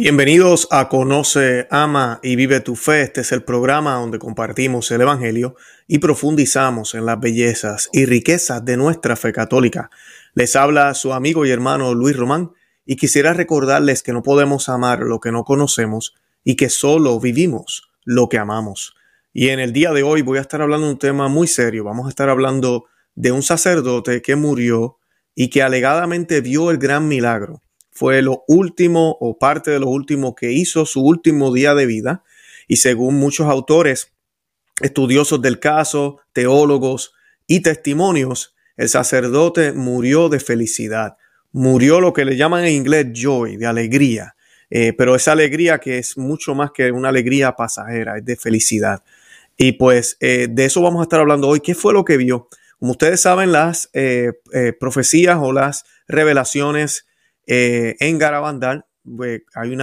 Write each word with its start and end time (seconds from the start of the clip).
Bienvenidos 0.00 0.68
a 0.70 0.88
Conoce, 0.88 1.66
Ama 1.72 2.20
y 2.22 2.36
Vive 2.36 2.60
tu 2.60 2.76
Fe. 2.76 3.02
Este 3.02 3.22
es 3.22 3.32
el 3.32 3.42
programa 3.42 3.94
donde 3.94 4.20
compartimos 4.20 4.88
el 4.92 5.00
Evangelio 5.00 5.56
y 5.88 5.98
profundizamos 5.98 6.94
en 6.94 7.04
las 7.04 7.18
bellezas 7.18 7.90
y 7.92 8.06
riquezas 8.06 8.64
de 8.64 8.76
nuestra 8.76 9.16
fe 9.16 9.32
católica. 9.32 9.90
Les 10.34 10.54
habla 10.54 10.94
su 10.94 11.12
amigo 11.12 11.44
y 11.44 11.50
hermano 11.50 11.94
Luis 11.94 12.16
Román 12.16 12.52
y 12.86 12.94
quisiera 12.94 13.32
recordarles 13.32 14.04
que 14.04 14.12
no 14.12 14.22
podemos 14.22 14.68
amar 14.68 15.00
lo 15.00 15.18
que 15.18 15.32
no 15.32 15.42
conocemos 15.42 16.14
y 16.44 16.54
que 16.54 16.68
solo 16.68 17.18
vivimos 17.18 17.90
lo 18.04 18.28
que 18.28 18.38
amamos. 18.38 18.94
Y 19.32 19.48
en 19.48 19.58
el 19.58 19.72
día 19.72 19.90
de 19.90 20.04
hoy 20.04 20.22
voy 20.22 20.38
a 20.38 20.42
estar 20.42 20.62
hablando 20.62 20.86
de 20.86 20.92
un 20.92 20.98
tema 21.00 21.26
muy 21.26 21.48
serio. 21.48 21.82
Vamos 21.82 22.06
a 22.06 22.10
estar 22.10 22.28
hablando 22.28 22.84
de 23.16 23.32
un 23.32 23.42
sacerdote 23.42 24.22
que 24.22 24.36
murió 24.36 25.00
y 25.34 25.50
que 25.50 25.60
alegadamente 25.60 26.40
vio 26.40 26.70
el 26.70 26.78
gran 26.78 27.08
milagro 27.08 27.62
fue 27.98 28.22
lo 28.22 28.44
último 28.46 29.16
o 29.18 29.38
parte 29.38 29.72
de 29.72 29.80
lo 29.80 29.88
último 29.88 30.36
que 30.36 30.52
hizo 30.52 30.86
su 30.86 31.00
último 31.00 31.52
día 31.52 31.74
de 31.74 31.84
vida. 31.84 32.22
Y 32.68 32.76
según 32.76 33.16
muchos 33.16 33.48
autores, 33.48 34.12
estudiosos 34.80 35.42
del 35.42 35.58
caso, 35.58 36.20
teólogos 36.32 37.12
y 37.48 37.60
testimonios, 37.60 38.54
el 38.76 38.88
sacerdote 38.88 39.72
murió 39.72 40.28
de 40.28 40.38
felicidad. 40.38 41.16
Murió 41.50 42.00
lo 42.00 42.12
que 42.12 42.24
le 42.24 42.36
llaman 42.36 42.66
en 42.66 42.74
inglés 42.74 43.06
joy, 43.12 43.56
de 43.56 43.66
alegría. 43.66 44.36
Eh, 44.70 44.92
pero 44.92 45.16
esa 45.16 45.32
alegría 45.32 45.78
que 45.78 45.98
es 45.98 46.16
mucho 46.16 46.54
más 46.54 46.70
que 46.70 46.92
una 46.92 47.08
alegría 47.08 47.56
pasajera, 47.56 48.18
es 48.18 48.24
de 48.24 48.36
felicidad. 48.36 49.02
Y 49.56 49.72
pues 49.72 50.18
eh, 50.20 50.46
de 50.48 50.66
eso 50.66 50.82
vamos 50.82 51.00
a 51.00 51.02
estar 51.02 51.18
hablando 51.18 51.48
hoy. 51.48 51.58
¿Qué 51.58 51.74
fue 51.74 51.92
lo 51.92 52.04
que 52.04 52.16
vio? 52.16 52.48
Como 52.78 52.92
ustedes 52.92 53.20
saben, 53.20 53.50
las 53.50 53.90
eh, 53.92 54.34
profecías 54.78 55.38
o 55.40 55.52
las 55.52 55.84
revelaciones 56.06 57.07
eh, 57.48 57.96
en 58.00 58.18
Garabandal 58.18 58.84
pues, 59.16 59.40
hay 59.54 59.74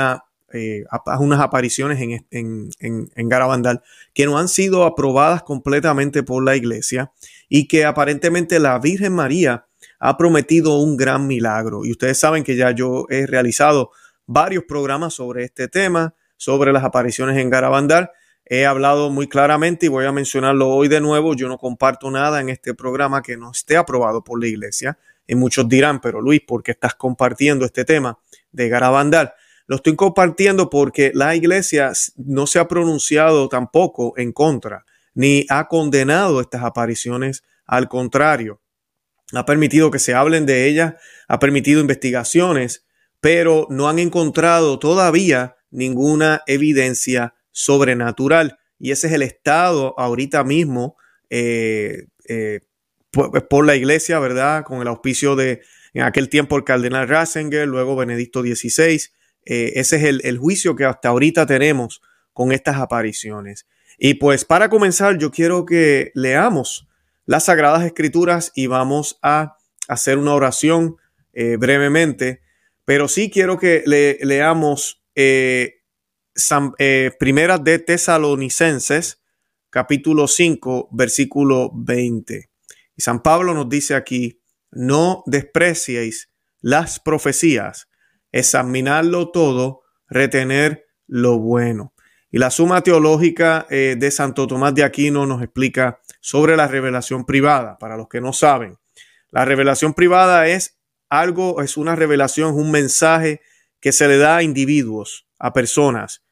eh, 0.54 0.84
unas 1.20 1.40
apariciones 1.40 2.00
en, 2.00 2.70
en, 2.80 3.30
Garabandal 3.30 3.82
que 4.14 4.28
no 4.28 4.38
han 4.38 4.48
sido 4.48 4.84
aprobadas 4.84 5.42
completamente 5.42 6.22
por 6.22 6.46
la 6.46 6.56
iglesia 6.56 7.12
y 7.50 7.68
que 7.68 7.84
aparentemente 7.84 8.60
la 8.60 8.78
Virgen 8.78 9.14
María 9.14 9.66
ha 10.00 10.16
prometido 10.16 10.78
un 10.78 10.96
gran 10.96 11.26
milagro. 11.26 11.86
Y 11.86 11.92
ustedes 11.92 12.20
saben 12.20 12.44
que 12.44 12.56
ya 12.56 12.70
yo 12.70 13.08
he 13.10 13.26
realizado 13.26 13.90
varios 14.28 14.66
programas 14.66 15.16
sobre 15.16 15.44
este 15.44 15.68
tema, 15.68 16.14
sobre 16.38 16.72
las 16.72 16.84
apariciones 16.84 17.38
en 17.38 17.50
Garabandal. 17.50 18.12
He 18.46 18.68
hablado 18.68 19.10
muy 19.10 19.28
claramente 19.28 19.88
y 19.88 19.90
voy 19.90 20.06
a 20.06 20.12
mencionarlo 20.12 20.70
hoy 20.70 20.88
de 20.88 21.02
nuevo. 21.02 21.34
Yo 21.34 21.48
no 21.48 21.58
comparto 21.58 22.12
nada 22.12 22.40
en 22.42 22.50
este 22.50 22.76
programa 22.76 23.24
que 23.24 23.38
no 23.38 23.52
esté 23.52 23.76
aprobado 23.76 24.24
por 24.24 24.40
la 24.40 24.48
iglesia. 24.48 25.00
Y 25.28 25.36
muchos 25.36 25.68
dirán, 25.68 26.02
pero 26.02 26.22
Luis, 26.22 26.42
¿por 26.42 26.64
qué 26.64 26.72
estás 26.72 26.96
compartiendo 26.96 27.66
este 27.66 27.86
tema 27.86 28.20
de 28.52 28.70
Garabandal? 28.70 29.34
Lo 29.68 29.78
estoy 29.78 29.96
compartiendo 29.96 30.70
porque 30.70 31.12
la 31.14 31.36
iglesia 31.36 31.92
no 32.18 32.46
se 32.46 32.60
ha 32.60 32.68
pronunciado 32.68 33.50
tampoco 33.50 34.14
en 34.18 34.32
contra, 34.32 34.86
ni 35.16 35.46
ha 35.50 35.68
condenado 35.68 36.42
estas 36.42 36.64
apariciones. 36.64 37.44
Al 37.66 37.88
contrario, 37.88 38.62
ha 39.34 39.46
permitido 39.46 39.90
que 39.90 39.98
se 39.98 40.14
hablen 40.14 40.46
de 40.46 40.68
ellas, 40.68 40.96
ha 41.28 41.40
permitido 41.40 41.82
investigaciones, 41.82 42.86
pero 43.20 43.66
no 43.72 43.90
han 43.90 43.98
encontrado 43.98 44.78
todavía 44.78 45.56
ninguna 45.72 46.44
evidencia 46.46 47.34
sobrenatural. 47.52 48.60
Y 48.78 48.92
ese 48.92 49.08
es 49.08 49.14
el 49.14 49.24
estado 49.24 49.96
ahorita 49.98 50.44
mismo 50.44 50.96
eh, 51.32 52.06
eh, 52.28 52.62
por, 53.16 53.66
la 53.66 53.76
iglesia, 53.76 54.20
¿verdad? 54.20 54.64
Con 54.64 54.82
el 54.82 54.88
auspicio 54.88 55.36
de 55.36 55.62
en 55.94 56.04
aquel 56.04 56.30
tiempo 56.30 56.58
el 56.58 56.64
cardenal 56.66 57.08
Ratzinger, 57.08 57.68
luego 57.68 57.96
Benedicto 57.96 58.42
XVI. 58.42 59.02
Eh, 59.46 59.74
ese 59.76 59.96
es 59.96 60.04
el, 60.04 60.22
el, 60.26 60.38
juicio 60.38 60.76
que 60.76 60.84
hasta 60.86 61.10
ahorita 61.10 61.46
tenemos 61.46 62.02
con 62.34 62.52
estas 62.52 62.78
apariciones. 62.78 63.66
Y 63.98 64.16
pues 64.16 64.44
para 64.44 64.70
comenzar, 64.70 65.18
yo 65.18 65.32
quiero 65.32 65.66
que 65.66 66.12
leamos 66.14 66.88
las 67.26 67.46
Sagradas 67.46 67.86
Escrituras 67.86 68.52
y 68.56 68.68
vamos 68.68 69.18
a 69.22 69.58
hacer 69.88 70.18
una 70.18 70.34
oración 70.34 70.98
eh, 71.34 71.58
brevemente, 71.58 72.42
pero 72.86 73.08
sí 73.08 73.30
quiero 73.30 73.58
que 73.58 73.84
le, 73.86 74.20
leamos 74.22 75.04
eh, 75.16 75.82
Primera 77.20 77.58
de 77.58 77.80
Tesalonicenses, 77.80 79.22
capítulo 79.70 80.28
5, 80.28 80.90
versículo 80.92 81.72
20. 81.74 82.50
Y 82.96 83.02
San 83.02 83.22
Pablo 83.22 83.54
nos 83.54 83.70
dice 83.70 83.96
aquí, 83.96 84.42
no 84.72 85.24
despreciéis 85.26 86.32
las 86.62 87.00
profecías, 87.00 87.90
examinarlo 88.32 89.32
todo, 89.32 89.82
retener 90.08 90.86
lo 91.08 91.40
bueno. 91.40 91.94
Y 92.32 92.38
la 92.38 92.52
suma 92.52 92.82
teológica 92.82 93.66
eh, 93.70 93.96
de 93.98 94.12
Santo 94.12 94.48
Tomás 94.48 94.76
de 94.76 94.84
Aquino 94.84 95.26
nos 95.26 95.42
explica 95.42 96.02
sobre 96.20 96.58
la 96.58 96.68
revelación 96.68 97.26
privada, 97.26 97.78
para 97.78 97.96
los 97.96 98.10
que 98.10 98.20
no 98.20 98.34
saben. 98.34 98.78
La 99.30 99.46
revelación 99.46 99.94
privada 99.94 100.48
es 100.48 100.78
algo, 101.10 101.62
es 101.62 101.78
una 101.78 101.96
revelación, 101.96 102.50
es 102.50 102.56
un 102.56 102.72
mensaje 102.72 103.42
que 103.80 103.92
se 103.92 104.08
le 104.08 104.18
da 104.18 104.38
a 104.38 104.44
individuos, 104.44 105.28
a 105.40 105.54
personas. 105.54 106.26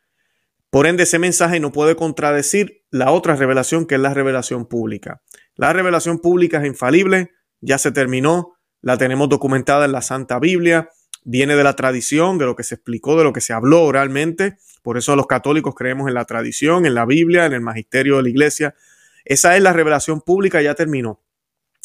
Por 0.70 0.88
ende, 0.88 1.04
ese 1.04 1.20
mensaje 1.20 1.60
no 1.60 1.72
puede 1.72 1.96
contradecir 1.96 2.84
la 2.90 3.12
otra 3.12 3.36
revelación 3.36 3.86
que 3.86 3.96
es 3.96 4.02
la 4.02 4.14
revelación 4.14 4.66
pública. 4.66 5.22
La 5.56 5.74
revelación 5.74 6.20
pública 6.20 6.60
es 6.60 6.66
infalible, 6.66 7.32
ya 7.62 7.78
se 7.78 7.92
terminó, 7.92 8.56
la 8.82 8.98
tenemos 8.98 9.30
documentada 9.30 9.86
en 9.86 9.92
la 9.92 10.02
Santa 10.02 10.40
Biblia, 10.40 10.90
viene 11.24 11.56
de 11.56 11.64
la 11.64 11.76
tradición, 11.76 12.38
de 12.38 12.46
lo 12.46 12.56
que 12.56 12.64
se 12.64 12.76
explicó, 12.76 13.18
de 13.18 13.24
lo 13.24 13.34
que 13.34 13.42
se 13.42 13.54
habló 13.54 13.84
oralmente. 13.84 14.58
Por 14.82 14.98
eso 14.98 15.16
los 15.16 15.28
católicos 15.28 15.74
creemos 15.76 16.08
en 16.08 16.16
la 16.16 16.26
tradición, 16.26 16.86
en 16.86 16.96
la 16.96 17.06
Biblia, 17.06 17.46
en 17.46 17.54
el 17.54 17.62
magisterio 17.62 18.18
de 18.18 18.24
la 18.24 18.30
iglesia. 18.30 18.76
Esa 19.24 19.56
es 19.56 19.64
la 19.64 19.72
revelación 19.72 20.22
pública, 20.22 20.62
ya 20.62 20.76
terminó. 20.76 21.22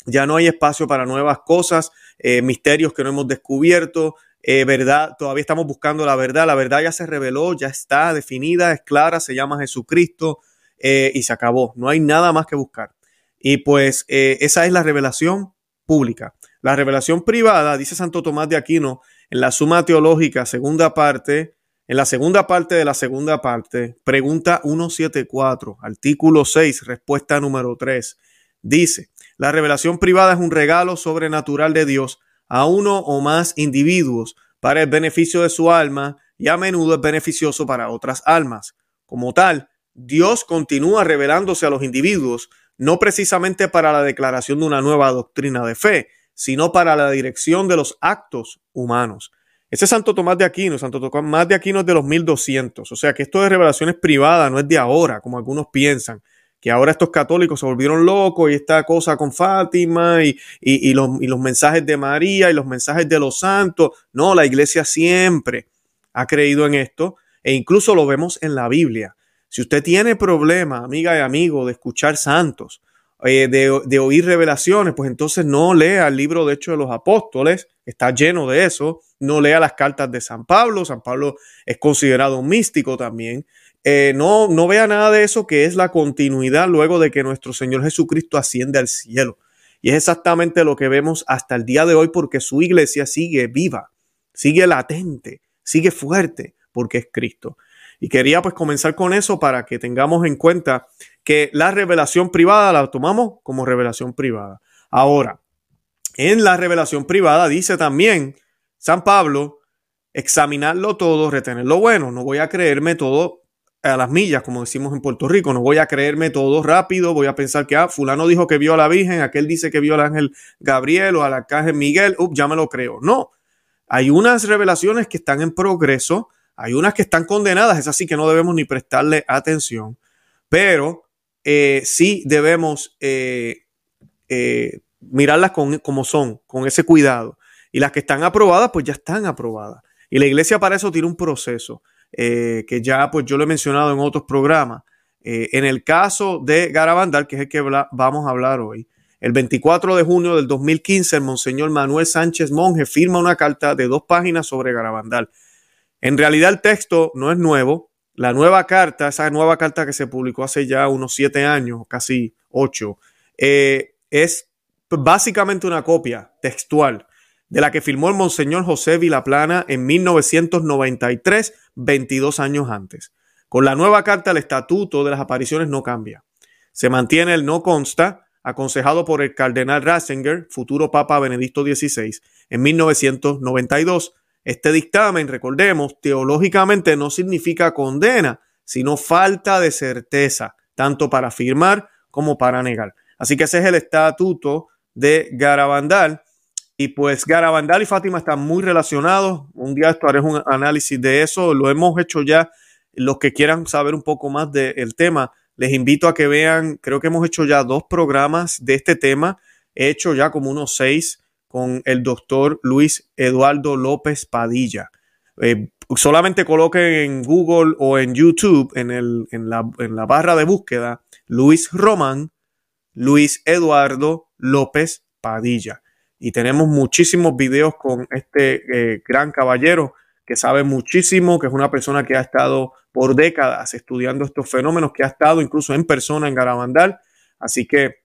Ya 0.07 0.27
no 0.27 0.37
hay 0.37 0.47
espacio 0.47 0.87
para 0.87 1.07
nuevas 1.07 1.41
cosas, 1.45 1.93
eh, 2.19 2.43
misterios 2.43 2.93
que 2.93 3.05
no 3.05 3.11
hemos 3.11 3.29
descubierto, 3.29 4.17
eh, 4.43 4.65
verdad, 4.65 5.17
todavía 5.19 5.41
estamos 5.43 5.67
buscando 5.67 6.07
la 6.07 6.17
verdad. 6.17 6.47
La 6.47 6.55
verdad 6.55 6.81
ya 6.83 6.93
se 6.93 7.07
reveló, 7.07 7.55
ya 7.55 7.69
está 7.69 8.15
definida, 8.15 8.73
es 8.73 8.81
clara, 8.83 9.21
se 9.21 9.35
llama 9.35 9.59
Jesucristo 9.59 10.39
eh, 10.79 11.11
y 11.15 11.23
se 11.23 11.33
acabó. 11.33 11.73
No 11.77 11.89
hay 11.89 12.01
nada 12.01 12.33
más 12.33 12.47
que 12.47 12.57
buscar. 12.57 12.93
Y 13.39 13.59
pues 13.59 14.05
eh, 14.09 14.39
esa 14.41 14.67
es 14.67 14.73
la 14.73 14.83
revelación 14.83 15.53
pública. 15.87 16.35
La 16.61 16.77
revelación 16.77 17.25
privada, 17.25 17.77
dice 17.77 17.95
Santo 17.95 18.23
Tomás 18.23 18.49
de 18.49 18.57
Aquino, 18.57 19.01
en 19.31 19.41
la 19.41 19.51
Suma 19.51 19.85
Teológica, 19.85 20.47
segunda 20.47 20.95
parte, 20.95 21.57
en 21.87 21.97
la 21.97 22.05
segunda 22.05 22.47
parte 22.47 22.75
de 22.75 22.85
la 22.85 22.95
segunda 22.95 23.41
parte, 23.41 23.97
pregunta 24.05 24.61
174, 24.63 25.79
artículo 25.81 26.45
6, 26.45 26.85
respuesta 26.87 27.41
número 27.41 27.77
3, 27.77 28.19
dice, 28.61 29.11
la 29.39 29.53
revelación 29.53 29.99
privada 29.99 30.35
es 30.35 30.39
un 30.39 30.51
regalo 30.51 30.97
sobrenatural 30.97 31.73
de 31.73 31.87
Dios 31.87 32.19
a 32.49 32.67
uno 32.67 32.99
o 32.99 33.21
más 33.21 33.55
individuos 33.57 34.37
para 34.61 34.83
el 34.83 34.91
beneficio 34.91 35.43
de 35.43 35.49
su 35.49 35.71
alma 35.71 36.17
y 36.37 36.49
a 36.49 36.57
menudo 36.57 36.95
es 36.95 37.01
beneficioso 37.01 37.67
para 37.67 37.91
otras 37.91 38.23
almas. 38.27 38.75
Como 39.07 39.33
tal, 39.33 39.69
Dios 39.95 40.45
continúa 40.45 41.05
revelándose 41.05 41.67
a 41.67 41.71
los 41.71 41.83
individuos 41.83 42.51
no 42.79 42.99
precisamente 42.99 43.69
para 43.69 43.93
la 43.93 44.03
declaración 44.03 44.61
de 44.61 44.67
una 44.67 44.81
nueva 44.81 45.11
doctrina 45.11 45.67
de 45.67 45.75
fe, 45.75 46.09
sino 46.33 46.73
para 46.73 46.97
la 46.97 47.11
dirección 47.11 47.69
de 47.69 47.77
los 47.77 47.99
actos 48.01 48.61
humanos. 48.73 49.33
Ese 49.71 49.87
Santo 49.87 50.15
Tomás 50.15 50.39
de 50.39 50.45
Aquino, 50.45 50.79
Santo 50.79 50.99
Tomás 50.99 51.47
de 51.49 51.55
Aquino 51.55 51.81
es 51.81 51.87
de 51.87 51.93
los 51.93 52.05
1200, 52.05 52.91
o 52.91 52.97
sea 52.97 53.13
que 53.13 53.25
esto 53.25 53.43
de 53.43 53.51
revelaciones 53.51 53.97
privadas 53.97 54.51
no 54.51 54.59
es 54.59 54.67
de 54.67 54.79
ahora, 54.79 55.21
como 55.21 55.37
algunos 55.37 55.67
piensan, 55.71 56.23
que 56.61 56.71
ahora 56.71 56.93
estos 56.93 57.11
católicos 57.11 57.61
se 57.61 57.67
volvieron 57.67 58.07
locos 58.07 58.51
y 58.51 58.55
esta 58.55 58.83
cosa 58.85 59.17
con 59.17 59.33
Fátima 59.33 60.25
y, 60.25 60.93
los, 60.93 61.21
y 61.21 61.27
los 61.27 61.39
mensajes 61.39 61.85
de 61.85 61.97
María 61.97 62.51
y 62.51 62.55
los 62.55 62.67
mensajes 62.67 63.09
de 63.09 63.19
los 63.21 63.39
santos. 63.39 63.91
No, 64.13 64.35
la 64.35 64.45
iglesia 64.45 64.85
siempre 64.85 65.69
ha 66.13 66.27
creído 66.27 66.67
en 66.67 66.75
esto 66.75 67.17
e 67.43 67.53
incluso 67.53 67.95
lo 67.95 68.07
vemos 68.07 68.39
en 68.43 68.55
la 68.55 68.69
Biblia. 68.69 69.15
Si 69.49 69.63
usted 69.63 69.83
tiene 69.83 70.17
problema, 70.17 70.79
amiga 70.79 71.17
y 71.17 71.21
amigo, 71.21 71.67
de 71.67 71.73
escuchar 71.73 72.17
santos, 72.17 72.83
eh, 73.25 73.49
de, 73.49 73.99
oír 73.99 74.25
revelaciones, 74.25 74.95
pues 74.95 75.11
entonces 75.11 75.45
no 75.45 75.75
lea 75.75 76.07
el 76.07 76.17
libro 76.17 76.47
de 76.47 76.55
Hechos 76.55 76.75
de 76.75 76.85
los 76.85 76.93
Apóstoles, 76.93 77.67
está 77.85 78.15
lleno 78.15 78.49
de 78.49 78.65
eso, 78.65 79.01
no 79.19 79.41
lea 79.41 79.59
las 79.59 79.73
cartas 79.73 80.11
de 80.13 80.21
San 80.21 80.45
Pablo, 80.45 80.85
San 80.85 81.03
Pablo 81.03 81.37
es 81.67 81.79
considerado 81.79 82.39
un 82.39 82.49
místico 82.49 82.97
también, 82.97 83.45
eh, 83.83 84.13
no, 84.15 84.47
no 84.49 84.69
vea 84.69 84.87
nada 84.87 85.11
de 85.11 85.25
eso 85.25 85.47
que 85.47 85.65
es 85.65 85.75
la 85.75 85.91
continuidad 85.91 86.69
luego 86.69 86.99
de 86.99 87.11
que 87.11 87.23
nuestro 87.23 87.53
Señor 87.53 87.83
Jesucristo 87.83 88.39
asciende 88.39 88.79
al 88.79 88.87
cielo. 88.87 89.39
Y 89.81 89.91
es 89.91 89.97
exactamente 89.97 90.65
lo 90.65 90.77
que 90.77 90.89
vemos 90.89 91.25
hasta 91.27 91.55
el 91.55 91.65
día 91.65 91.87
de 91.87 91.95
hoy 91.95 92.09
porque 92.09 92.41
su 92.41 92.63
iglesia 92.63 93.07
sigue 93.07 93.47
viva, 93.47 93.91
sigue 94.35 94.67
latente, 94.67 95.41
sigue 95.63 95.91
fuerte 95.91 96.55
porque 96.73 96.99
es 96.99 97.09
Cristo. 97.11 97.57
Y 98.01 98.09
quería 98.09 98.43
pues 98.43 98.55
comenzar 98.55 98.95
con 98.95 99.13
eso 99.13 99.41
para 99.41 99.67
que 99.67 99.79
tengamos 99.79 100.25
en 100.27 100.37
cuenta 100.37 100.87
que 101.25 101.51
la 101.53 101.71
revelación 101.71 102.31
privada 102.31 102.73
la 102.73 102.91
tomamos 102.91 103.41
como 103.43 103.65
revelación 103.65 104.15
privada. 104.15 104.61
Ahora, 104.91 105.41
en 106.17 106.45
la 106.45 106.57
revelación 106.57 107.05
privada 107.05 107.49
dice 107.49 107.77
también 107.77 108.37
San 108.79 109.05
Pablo, 109.05 109.59
examinarlo 110.13 110.97
todo, 110.97 111.31
retener 111.31 111.67
lo 111.67 111.79
bueno. 111.79 112.11
No 112.11 112.25
voy 112.25 112.39
a 112.39 112.49
creerme 112.49 112.95
todo 112.95 113.43
a 113.83 113.97
las 113.97 114.11
millas, 114.11 114.43
como 114.43 114.61
decimos 114.61 114.93
en 114.93 115.01
Puerto 115.01 115.29
Rico. 115.29 115.53
No 115.53 115.61
voy 115.61 115.79
a 115.79 115.87
creerme 115.87 116.31
todo 116.31 116.63
rápido. 116.63 117.15
Voy 117.15 117.27
a 117.27 117.35
pensar 117.35 117.67
que, 117.67 117.77
ah, 117.77 117.89
fulano 117.89 118.27
dijo 118.27 118.47
que 118.47 118.59
vio 118.59 118.75
a 118.75 118.77
la 118.77 118.89
Virgen, 118.89 119.21
aquel 119.21 119.47
dice 119.47 119.71
que 119.71 119.81
vio 119.81 119.95
al 119.95 120.01
ángel 120.01 120.35
Gabriel 120.61 121.17
o 121.17 121.23
al 121.23 121.35
arcángel 121.35 121.75
Miguel. 121.75 122.15
Up, 122.19 122.33
ya 122.35 122.49
me 122.49 122.57
lo 122.57 122.69
creo. 122.69 122.99
No. 123.03 123.31
Hay 123.89 124.11
unas 124.11 124.47
revelaciones 124.47 125.07
que 125.09 125.19
están 125.19 125.41
en 125.41 125.53
progreso. 125.55 126.29
Hay 126.61 126.75
unas 126.75 126.93
que 126.93 127.03
están 127.03 127.25
condenadas. 127.25 127.79
Es 127.79 127.87
así 127.87 128.05
que 128.05 128.17
no 128.17 128.29
debemos 128.29 128.53
ni 128.53 128.65
prestarle 128.65 129.25
atención. 129.29 129.97
Pero 130.49 131.05
eh, 131.45 131.83
sí 131.85 132.25
debemos 132.27 132.97
eh, 132.99 133.67
eh, 134.29 134.81
mirarlas 135.01 135.53
como 135.53 136.05
son, 136.05 136.41
con 136.49 136.67
ese 136.67 136.83
cuidado. 136.83 137.39
Y 137.71 137.79
las 137.79 137.93
que 137.93 138.01
están 138.01 138.25
aprobadas, 138.25 138.71
pues 138.73 138.85
ya 138.85 138.93
están 138.93 139.25
aprobadas. 139.25 139.83
Y 140.11 140.19
la 140.19 140.27
iglesia 140.27 140.59
para 140.59 140.75
eso 140.75 140.91
tiene 140.91 141.07
un 141.07 141.17
proceso 141.17 141.83
que 142.11 142.81
ya 142.83 143.11
pues 143.11 143.27
yo 143.27 143.37
lo 143.37 143.45
he 143.45 143.47
mencionado 143.47 143.93
en 143.93 143.99
otros 143.99 144.25
programas. 144.27 144.83
En 145.21 145.67
el 145.67 145.85
caso 145.85 146.41
de 146.43 146.71
Garabandal, 146.71 147.27
que 147.27 147.37
es 147.37 147.43
el 147.43 147.49
que 147.49 147.61
vamos 147.61 148.27
a 148.27 148.31
hablar 148.31 148.61
hoy, 148.61 148.89
el 149.21 149.33
24 149.33 149.95
de 149.95 150.03
junio 150.03 150.37
del 150.37 150.49
2015, 150.49 151.17
el 151.17 151.23
monseñor 151.23 151.71
Manuel 151.71 152.07
Sánchez 152.07 152.51
Monje 152.51 152.87
firma 152.87 153.19
una 153.19 153.37
carta 153.37 153.75
de 153.75 153.87
dos 153.87 154.05
páginas 154.09 154.47
sobre 154.47 154.73
Garabandal. 154.73 155.29
En 156.01 156.19
realidad 156.19 156.51
el 156.51 156.61
texto 156.61 157.13
no 157.15 157.33
es 157.33 157.39
nuevo. 157.39 157.91
La 158.15 158.33
nueva 158.33 158.67
carta, 158.67 159.09
esa 159.09 159.31
nueva 159.31 159.57
carta 159.57 159.87
que 159.87 159.93
se 159.93 160.07
publicó 160.07 160.45
hace 160.45 160.67
ya 160.67 160.89
unos 160.89 161.15
siete 161.15 161.45
años, 161.45 161.83
casi 161.89 162.35
ocho, 162.51 162.99
eh, 163.37 163.95
es 164.11 164.49
básicamente 164.91 165.67
una 165.67 165.85
copia 165.85 166.33
textual 166.43 167.07
de 167.49 167.61
la 167.61 167.71
que 167.71 167.81
firmó 167.81 168.09
el 168.09 168.15
Monseñor 168.15 168.65
José 168.65 168.99
Vilaplana 168.99 169.65
en 169.69 169.87
1993, 169.87 171.55
22 171.75 172.41
años 172.41 172.71
antes. 172.71 173.13
Con 173.49 173.65
la 173.65 173.75
nueva 173.75 174.05
carta, 174.05 174.33
el 174.33 174.37
estatuto 174.37 175.05
de 175.05 175.13
las 175.13 175.21
apariciones 175.21 175.69
no 175.69 175.83
cambia. 175.83 176.25
Se 176.73 176.91
mantiene 176.91 177.35
el 177.35 177.47
no 177.47 177.63
consta, 177.63 178.27
aconsejado 178.43 179.05
por 179.05 179.23
el 179.23 179.35
cardenal 179.35 179.83
Ratzinger, 179.83 180.47
futuro 180.51 180.91
Papa 180.91 181.19
Benedicto 181.19 181.65
XVI, 181.65 182.11
en 182.51 182.63
1992. 182.63 184.15
Este 184.49 184.73
dictamen, 184.73 185.29
recordemos, 185.29 186.01
teológicamente 186.01 186.97
no 186.97 187.11
significa 187.11 187.75
condena, 187.75 188.41
sino 188.65 188.97
falta 188.97 189.61
de 189.61 189.71
certeza, 189.71 190.57
tanto 190.75 191.11
para 191.11 191.29
afirmar 191.29 191.91
como 192.11 192.39
para 192.39 192.63
negar. 192.63 192.95
Así 193.19 193.37
que 193.37 193.45
ese 193.45 193.59
es 193.59 193.67
el 193.67 193.75
estatuto 193.75 194.69
de 194.95 195.29
Garabandal 195.33 196.23
y 196.79 196.89
pues 196.89 197.27
Garabandal 197.27 197.83
y 197.83 197.85
Fátima 197.85 198.17
están 198.17 198.41
muy 198.41 198.63
relacionados. 198.63 199.43
Un 199.53 199.75
día 199.75 199.91
esto 199.91 200.09
haré 200.09 200.21
un 200.21 200.43
análisis 200.47 200.99
de 200.99 201.21
eso. 201.21 201.53
Lo 201.53 201.69
hemos 201.69 202.01
hecho 202.01 202.23
ya. 202.23 202.51
Los 202.95 203.19
que 203.19 203.35
quieran 203.35 203.67
saber 203.67 203.95
un 203.95 204.03
poco 204.03 204.31
más 204.31 204.51
del 204.51 204.95
tema, 204.95 205.31
les 205.57 205.75
invito 205.75 206.09
a 206.09 206.15
que 206.15 206.27
vean, 206.27 206.79
creo 206.79 207.01
que 207.01 207.09
hemos 207.09 207.27
hecho 207.27 207.45
ya 207.45 207.65
dos 207.65 207.83
programas 207.91 208.65
de 208.65 208.77
este 208.77 208.97
tema. 208.97 209.37
He 209.75 209.91
hecho 209.91 210.15
ya 210.15 210.31
como 210.31 210.51
unos 210.51 210.75
seis 210.75 211.21
con 211.49 211.83
el 211.85 212.03
doctor 212.03 212.61
Luis 212.63 213.11
Eduardo 213.17 213.77
López 213.77 214.27
Padilla. 214.27 214.91
Eh, 215.41 215.71
solamente 215.97 216.45
coloquen 216.45 216.83
en 216.83 217.23
Google 217.23 217.75
o 217.79 217.99
en 217.99 218.15
YouTube, 218.15 218.73
en, 218.77 218.91
el, 218.91 219.27
en, 219.31 219.49
la, 219.49 219.69
en 219.79 219.97
la 219.97 220.07
barra 220.07 220.37
de 220.37 220.45
búsqueda, 220.45 221.03
Luis 221.27 221.71
Román, 221.73 222.31
Luis 222.95 223.43
Eduardo 223.45 224.29
López 224.39 225.05
Padilla 225.21 225.83
y 226.19 226.33
tenemos 226.33 226.69
muchísimos 226.69 227.37
videos 227.37 227.75
con 227.77 228.07
este 228.11 228.63
eh, 228.73 229.03
gran 229.07 229.31
caballero 229.31 229.95
que 230.27 230.37
sabe 230.37 230.63
muchísimo, 230.63 231.39
que 231.39 231.47
es 231.47 231.53
una 231.53 231.71
persona 231.71 232.05
que 232.05 232.17
ha 232.17 232.21
estado 232.21 232.73
por 232.93 233.15
décadas 233.15 233.73
estudiando 233.75 234.25
estos 234.25 234.51
fenómenos, 234.51 234.93
que 234.93 235.05
ha 235.05 235.09
estado 235.09 235.41
incluso 235.41 235.75
en 235.75 235.85
persona 235.85 236.29
en 236.29 236.35
Garabandal. 236.35 236.99
Así 237.39 237.67
que 237.67 238.03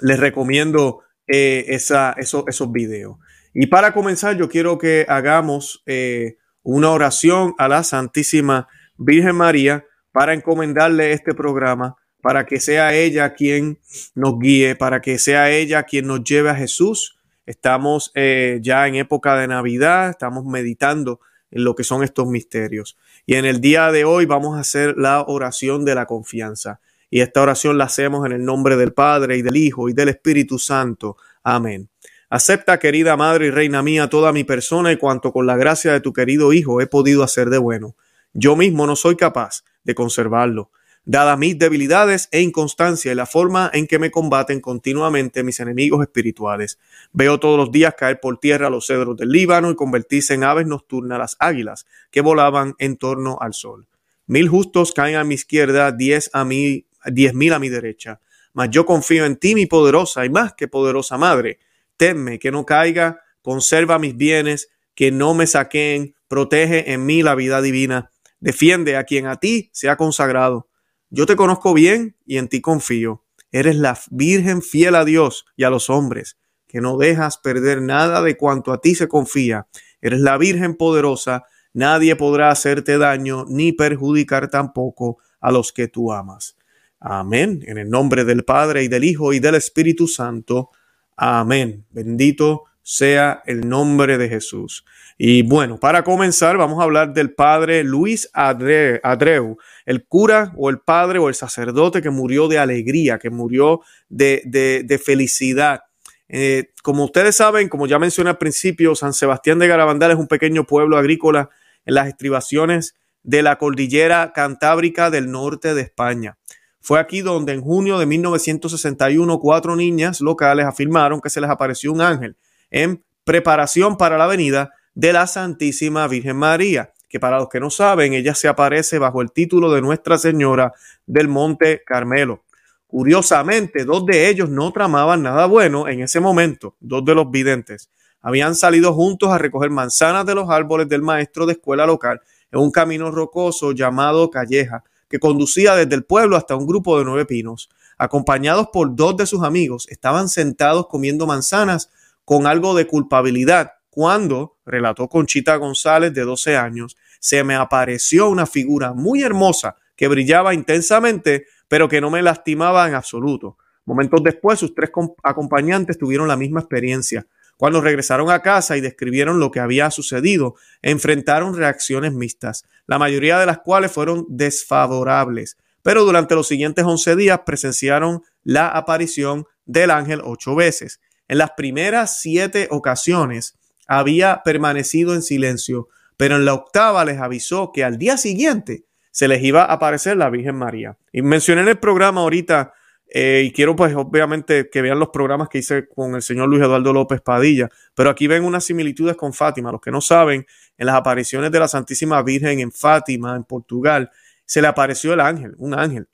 les 0.00 0.18
recomiendo 0.18 1.00
eh, 1.26 1.64
esa, 1.68 2.14
esos, 2.18 2.44
esos 2.46 2.70
videos. 2.72 3.16
Y 3.54 3.66
para 3.66 3.92
comenzar, 3.92 4.36
yo 4.36 4.48
quiero 4.48 4.78
que 4.78 5.04
hagamos 5.08 5.82
eh, 5.86 6.36
una 6.62 6.90
oración 6.90 7.54
a 7.58 7.68
la 7.68 7.84
Santísima 7.84 8.68
Virgen 8.96 9.36
María 9.36 9.84
para 10.12 10.34
encomendarle 10.34 11.12
este 11.12 11.34
programa, 11.34 11.96
para 12.22 12.46
que 12.46 12.60
sea 12.60 12.94
ella 12.94 13.34
quien 13.34 13.78
nos 14.14 14.38
guíe, 14.38 14.76
para 14.76 15.00
que 15.00 15.18
sea 15.18 15.50
ella 15.50 15.82
quien 15.82 16.06
nos 16.06 16.22
lleve 16.24 16.50
a 16.50 16.54
Jesús 16.54 17.18
Estamos 17.46 18.12
eh, 18.14 18.60
ya 18.62 18.86
en 18.86 18.94
época 18.94 19.36
de 19.36 19.48
Navidad, 19.48 20.10
estamos 20.10 20.44
meditando 20.44 21.20
en 21.50 21.64
lo 21.64 21.74
que 21.74 21.84
son 21.84 22.02
estos 22.02 22.28
misterios. 22.28 22.96
Y 23.26 23.34
en 23.34 23.44
el 23.44 23.60
día 23.60 23.90
de 23.90 24.04
hoy 24.04 24.26
vamos 24.26 24.56
a 24.56 24.60
hacer 24.60 24.94
la 24.96 25.22
oración 25.22 25.84
de 25.84 25.94
la 25.94 26.06
confianza. 26.06 26.80
Y 27.14 27.20
esta 27.20 27.42
oración 27.42 27.76
la 27.76 27.84
hacemos 27.84 28.24
en 28.24 28.32
el 28.32 28.42
nombre 28.42 28.74
del 28.78 28.94
Padre 28.94 29.36
y 29.36 29.42
del 29.42 29.58
Hijo 29.58 29.90
y 29.90 29.92
del 29.92 30.08
Espíritu 30.08 30.58
Santo. 30.58 31.18
Amén. 31.42 31.90
Acepta, 32.30 32.78
querida 32.78 33.18
Madre 33.18 33.48
y 33.48 33.50
Reina 33.50 33.82
mía, 33.82 34.08
toda 34.08 34.32
mi 34.32 34.44
persona 34.44 34.90
y 34.92 34.96
cuanto 34.96 35.30
con 35.30 35.46
la 35.46 35.58
gracia 35.58 35.92
de 35.92 36.00
tu 36.00 36.14
querido 36.14 36.54
Hijo 36.54 36.80
he 36.80 36.86
podido 36.86 37.22
hacer 37.22 37.50
de 37.50 37.58
bueno. 37.58 37.96
Yo 38.32 38.56
mismo 38.56 38.86
no 38.86 38.96
soy 38.96 39.16
capaz 39.16 39.62
de 39.84 39.94
conservarlo. 39.94 40.70
Dadas 41.04 41.38
mis 41.38 41.58
debilidades 41.58 42.30
e 42.32 42.40
inconstancia 42.40 43.12
y 43.12 43.14
la 43.14 43.26
forma 43.26 43.70
en 43.74 43.86
que 43.86 43.98
me 43.98 44.10
combaten 44.10 44.62
continuamente 44.62 45.42
mis 45.42 45.60
enemigos 45.60 46.00
espirituales, 46.00 46.78
veo 47.12 47.38
todos 47.38 47.58
los 47.58 47.70
días 47.70 47.92
caer 47.94 48.20
por 48.20 48.38
tierra 48.38 48.70
los 48.70 48.86
cedros 48.86 49.18
del 49.18 49.28
Líbano 49.28 49.70
y 49.70 49.76
convertirse 49.76 50.32
en 50.32 50.44
aves 50.44 50.66
nocturnas 50.66 51.18
las 51.18 51.36
águilas 51.40 51.84
que 52.10 52.22
volaban 52.22 52.72
en 52.78 52.96
torno 52.96 53.36
al 53.38 53.52
sol. 53.52 53.86
Mil 54.26 54.48
justos 54.48 54.92
caen 54.92 55.16
a 55.16 55.24
mi 55.24 55.34
izquierda, 55.34 55.92
diez 55.92 56.30
a 56.32 56.46
mi 56.46 56.86
Diez 57.06 57.34
mil 57.34 57.52
a 57.52 57.58
mi 57.58 57.68
derecha. 57.68 58.20
Mas 58.52 58.70
yo 58.70 58.84
confío 58.84 59.24
en 59.24 59.36
ti, 59.36 59.54
mi 59.54 59.66
poderosa 59.66 60.24
y 60.24 60.30
más 60.30 60.54
que 60.54 60.68
poderosa 60.68 61.18
madre. 61.18 61.58
Tenme 61.96 62.38
que 62.38 62.50
no 62.50 62.66
caiga, 62.66 63.20
conserva 63.40 63.98
mis 63.98 64.16
bienes, 64.16 64.68
que 64.94 65.10
no 65.10 65.34
me 65.34 65.46
saquen, 65.46 66.14
protege 66.28 66.92
en 66.92 67.06
mí 67.06 67.22
la 67.22 67.34
vida 67.34 67.62
divina. 67.62 68.10
Defiende 68.40 68.96
a 68.96 69.04
quien 69.04 69.26
a 69.26 69.36
ti 69.36 69.70
se 69.72 69.88
ha 69.88 69.96
consagrado. 69.96 70.68
Yo 71.10 71.26
te 71.26 71.36
conozco 71.36 71.74
bien 71.74 72.16
y 72.26 72.38
en 72.38 72.48
ti 72.48 72.60
confío. 72.60 73.24
Eres 73.50 73.76
la 73.76 73.98
Virgen 74.10 74.62
fiel 74.62 74.94
a 74.94 75.04
Dios 75.04 75.44
y 75.56 75.64
a 75.64 75.70
los 75.70 75.90
hombres, 75.90 76.38
que 76.66 76.80
no 76.80 76.96
dejas 76.96 77.36
perder 77.36 77.82
nada 77.82 78.22
de 78.22 78.36
cuanto 78.36 78.72
a 78.72 78.80
ti 78.80 78.94
se 78.94 79.08
confía. 79.08 79.66
Eres 80.00 80.20
la 80.20 80.38
Virgen 80.38 80.74
poderosa, 80.74 81.44
nadie 81.74 82.16
podrá 82.16 82.50
hacerte 82.50 82.96
daño 82.96 83.44
ni 83.46 83.72
perjudicar 83.72 84.48
tampoco 84.48 85.18
a 85.40 85.52
los 85.52 85.72
que 85.72 85.88
tú 85.88 86.12
amas. 86.12 86.56
Amén. 87.04 87.64
En 87.66 87.78
el 87.78 87.90
nombre 87.90 88.24
del 88.24 88.44
Padre 88.44 88.84
y 88.84 88.88
del 88.88 89.02
Hijo 89.02 89.32
y 89.32 89.40
del 89.40 89.56
Espíritu 89.56 90.06
Santo. 90.06 90.70
Amén. 91.16 91.84
Bendito 91.90 92.64
sea 92.80 93.42
el 93.44 93.68
nombre 93.68 94.18
de 94.18 94.28
Jesús. 94.28 94.84
Y 95.18 95.42
bueno, 95.42 95.78
para 95.78 96.04
comenzar, 96.04 96.56
vamos 96.56 96.80
a 96.80 96.84
hablar 96.84 97.12
del 97.12 97.34
padre 97.34 97.82
Luis 97.82 98.30
Adreu, 98.32 99.56
el 99.84 100.06
cura 100.06 100.52
o 100.56 100.70
el 100.70 100.78
padre 100.78 101.18
o 101.18 101.28
el 101.28 101.34
sacerdote 101.34 102.02
que 102.02 102.10
murió 102.10 102.46
de 102.46 102.58
alegría, 102.58 103.18
que 103.18 103.30
murió 103.30 103.80
de, 104.08 105.00
felicidad. 105.04 105.82
Eh, 106.28 106.70
como 106.84 107.04
ustedes 107.04 107.34
saben, 107.36 107.68
como 107.68 107.88
ya 107.88 107.98
mencioné 107.98 108.30
al 108.30 108.38
principio, 108.38 108.94
San 108.94 109.12
Sebastián 109.12 109.58
de 109.58 109.68
Garabandal 109.68 110.12
es 110.12 110.18
un 110.18 110.28
pequeño 110.28 110.64
pueblo 110.64 110.96
agrícola 110.96 111.50
en 111.84 111.94
las 111.94 112.06
estribaciones 112.06 112.94
de 113.24 113.42
la 113.42 113.58
cordillera 113.58 114.32
cantábrica 114.32 115.10
del 115.10 115.30
norte 115.30 115.74
de 115.74 115.82
España. 115.82 116.38
Fue 116.82 116.98
aquí 116.98 117.20
donde 117.20 117.52
en 117.52 117.62
junio 117.62 117.98
de 117.98 118.06
1961 118.06 119.38
cuatro 119.38 119.76
niñas 119.76 120.20
locales 120.20 120.66
afirmaron 120.66 121.20
que 121.20 121.30
se 121.30 121.40
les 121.40 121.48
apareció 121.48 121.92
un 121.92 122.00
ángel 122.00 122.36
en 122.70 123.04
preparación 123.24 123.96
para 123.96 124.18
la 124.18 124.26
venida 124.26 124.72
de 124.94 125.12
la 125.12 125.28
Santísima 125.28 126.08
Virgen 126.08 126.36
María, 126.36 126.92
que 127.08 127.20
para 127.20 127.38
los 127.38 127.48
que 127.48 127.60
no 127.60 127.70
saben, 127.70 128.14
ella 128.14 128.34
se 128.34 128.48
aparece 128.48 128.98
bajo 128.98 129.22
el 129.22 129.30
título 129.30 129.72
de 129.72 129.80
Nuestra 129.80 130.18
Señora 130.18 130.72
del 131.06 131.28
Monte 131.28 131.82
Carmelo. 131.86 132.42
Curiosamente, 132.88 133.84
dos 133.84 134.04
de 134.04 134.28
ellos 134.28 134.50
no 134.50 134.72
tramaban 134.72 135.22
nada 135.22 135.46
bueno 135.46 135.86
en 135.86 136.02
ese 136.02 136.18
momento, 136.18 136.74
dos 136.80 137.04
de 137.04 137.14
los 137.14 137.30
videntes. 137.30 137.90
Habían 138.20 138.56
salido 138.56 138.92
juntos 138.92 139.30
a 139.30 139.38
recoger 139.38 139.70
manzanas 139.70 140.26
de 140.26 140.34
los 140.34 140.50
árboles 140.50 140.88
del 140.88 141.02
maestro 141.02 141.46
de 141.46 141.52
escuela 141.52 141.86
local 141.86 142.20
en 142.50 142.58
un 142.58 142.72
camino 142.72 143.10
rocoso 143.10 143.72
llamado 143.72 144.30
Calleja, 144.30 144.82
que 145.12 145.20
conducía 145.20 145.76
desde 145.76 145.94
el 145.94 146.04
pueblo 146.04 146.38
hasta 146.38 146.56
un 146.56 146.66
grupo 146.66 146.98
de 146.98 147.04
nueve 147.04 147.26
pinos. 147.26 147.68
Acompañados 147.98 148.68
por 148.72 148.96
dos 148.96 149.14
de 149.18 149.26
sus 149.26 149.42
amigos, 149.42 149.86
estaban 149.90 150.30
sentados 150.30 150.86
comiendo 150.88 151.26
manzanas 151.26 151.90
con 152.24 152.46
algo 152.46 152.74
de 152.74 152.86
culpabilidad 152.86 153.72
cuando, 153.90 154.56
relató 154.64 155.08
Conchita 155.08 155.56
González 155.56 156.14
de 156.14 156.22
12 156.22 156.56
años, 156.56 156.96
se 157.20 157.44
me 157.44 157.54
apareció 157.54 158.30
una 158.30 158.46
figura 158.46 158.94
muy 158.94 159.22
hermosa 159.22 159.76
que 159.96 160.08
brillaba 160.08 160.54
intensamente, 160.54 161.44
pero 161.68 161.90
que 161.90 162.00
no 162.00 162.10
me 162.10 162.22
lastimaba 162.22 162.88
en 162.88 162.94
absoluto. 162.94 163.58
Momentos 163.84 164.22
después, 164.22 164.58
sus 164.58 164.74
tres 164.74 164.90
acompañantes 165.22 165.98
tuvieron 165.98 166.26
la 166.26 166.38
misma 166.38 166.60
experiencia. 166.60 167.26
Cuando 167.62 167.80
regresaron 167.80 168.28
a 168.28 168.42
casa 168.42 168.76
y 168.76 168.80
describieron 168.80 169.38
lo 169.38 169.52
que 169.52 169.60
había 169.60 169.88
sucedido, 169.92 170.56
enfrentaron 170.82 171.56
reacciones 171.56 172.12
mixtas, 172.12 172.64
la 172.88 172.98
mayoría 172.98 173.38
de 173.38 173.46
las 173.46 173.58
cuales 173.58 173.92
fueron 173.92 174.26
desfavorables. 174.28 175.56
Pero 175.80 176.04
durante 176.04 176.34
los 176.34 176.48
siguientes 176.48 176.84
11 176.84 177.14
días 177.14 177.42
presenciaron 177.46 178.22
la 178.42 178.66
aparición 178.66 179.46
del 179.64 179.92
ángel 179.92 180.22
ocho 180.24 180.56
veces. 180.56 180.98
En 181.28 181.38
las 181.38 181.52
primeras 181.52 182.18
siete 182.18 182.66
ocasiones 182.68 183.54
había 183.86 184.42
permanecido 184.42 185.14
en 185.14 185.22
silencio, 185.22 185.88
pero 186.16 186.34
en 186.34 186.44
la 186.44 186.54
octava 186.54 187.04
les 187.04 187.20
avisó 187.20 187.70
que 187.72 187.84
al 187.84 187.96
día 187.96 188.16
siguiente 188.16 188.86
se 189.12 189.28
les 189.28 189.40
iba 189.40 189.62
a 189.62 189.74
aparecer 189.74 190.16
la 190.16 190.30
Virgen 190.30 190.56
María. 190.56 190.98
Y 191.12 191.22
mencioné 191.22 191.60
en 191.60 191.68
el 191.68 191.78
programa 191.78 192.22
ahorita 192.22 192.74
eh, 193.14 193.42
y 193.44 193.52
quiero, 193.52 193.76
pues, 193.76 193.94
obviamente, 193.94 194.70
que 194.70 194.80
vean 194.80 194.98
los 194.98 195.10
programas 195.10 195.50
que 195.50 195.58
hice 195.58 195.86
con 195.86 196.14
el 196.14 196.22
señor 196.22 196.48
Luis 196.48 196.62
Eduardo 196.62 196.94
López 196.94 197.20
Padilla. 197.20 197.68
Pero 197.94 198.08
aquí 198.08 198.26
ven 198.26 198.42
unas 198.42 198.64
similitudes 198.64 199.16
con 199.16 199.34
Fátima. 199.34 199.70
Los 199.70 199.82
que 199.82 199.90
no 199.90 200.00
saben, 200.00 200.46
en 200.78 200.86
las 200.86 200.94
apariciones 200.94 201.52
de 201.52 201.60
la 201.60 201.68
Santísima 201.68 202.22
Virgen 202.22 202.60
en 202.60 202.72
Fátima, 202.72 203.36
en 203.36 203.44
Portugal, 203.44 204.10
se 204.46 204.62
le 204.62 204.68
apareció 204.68 205.12
el 205.12 205.20
ángel, 205.20 205.54
un 205.58 205.78
ángel, 205.78 206.08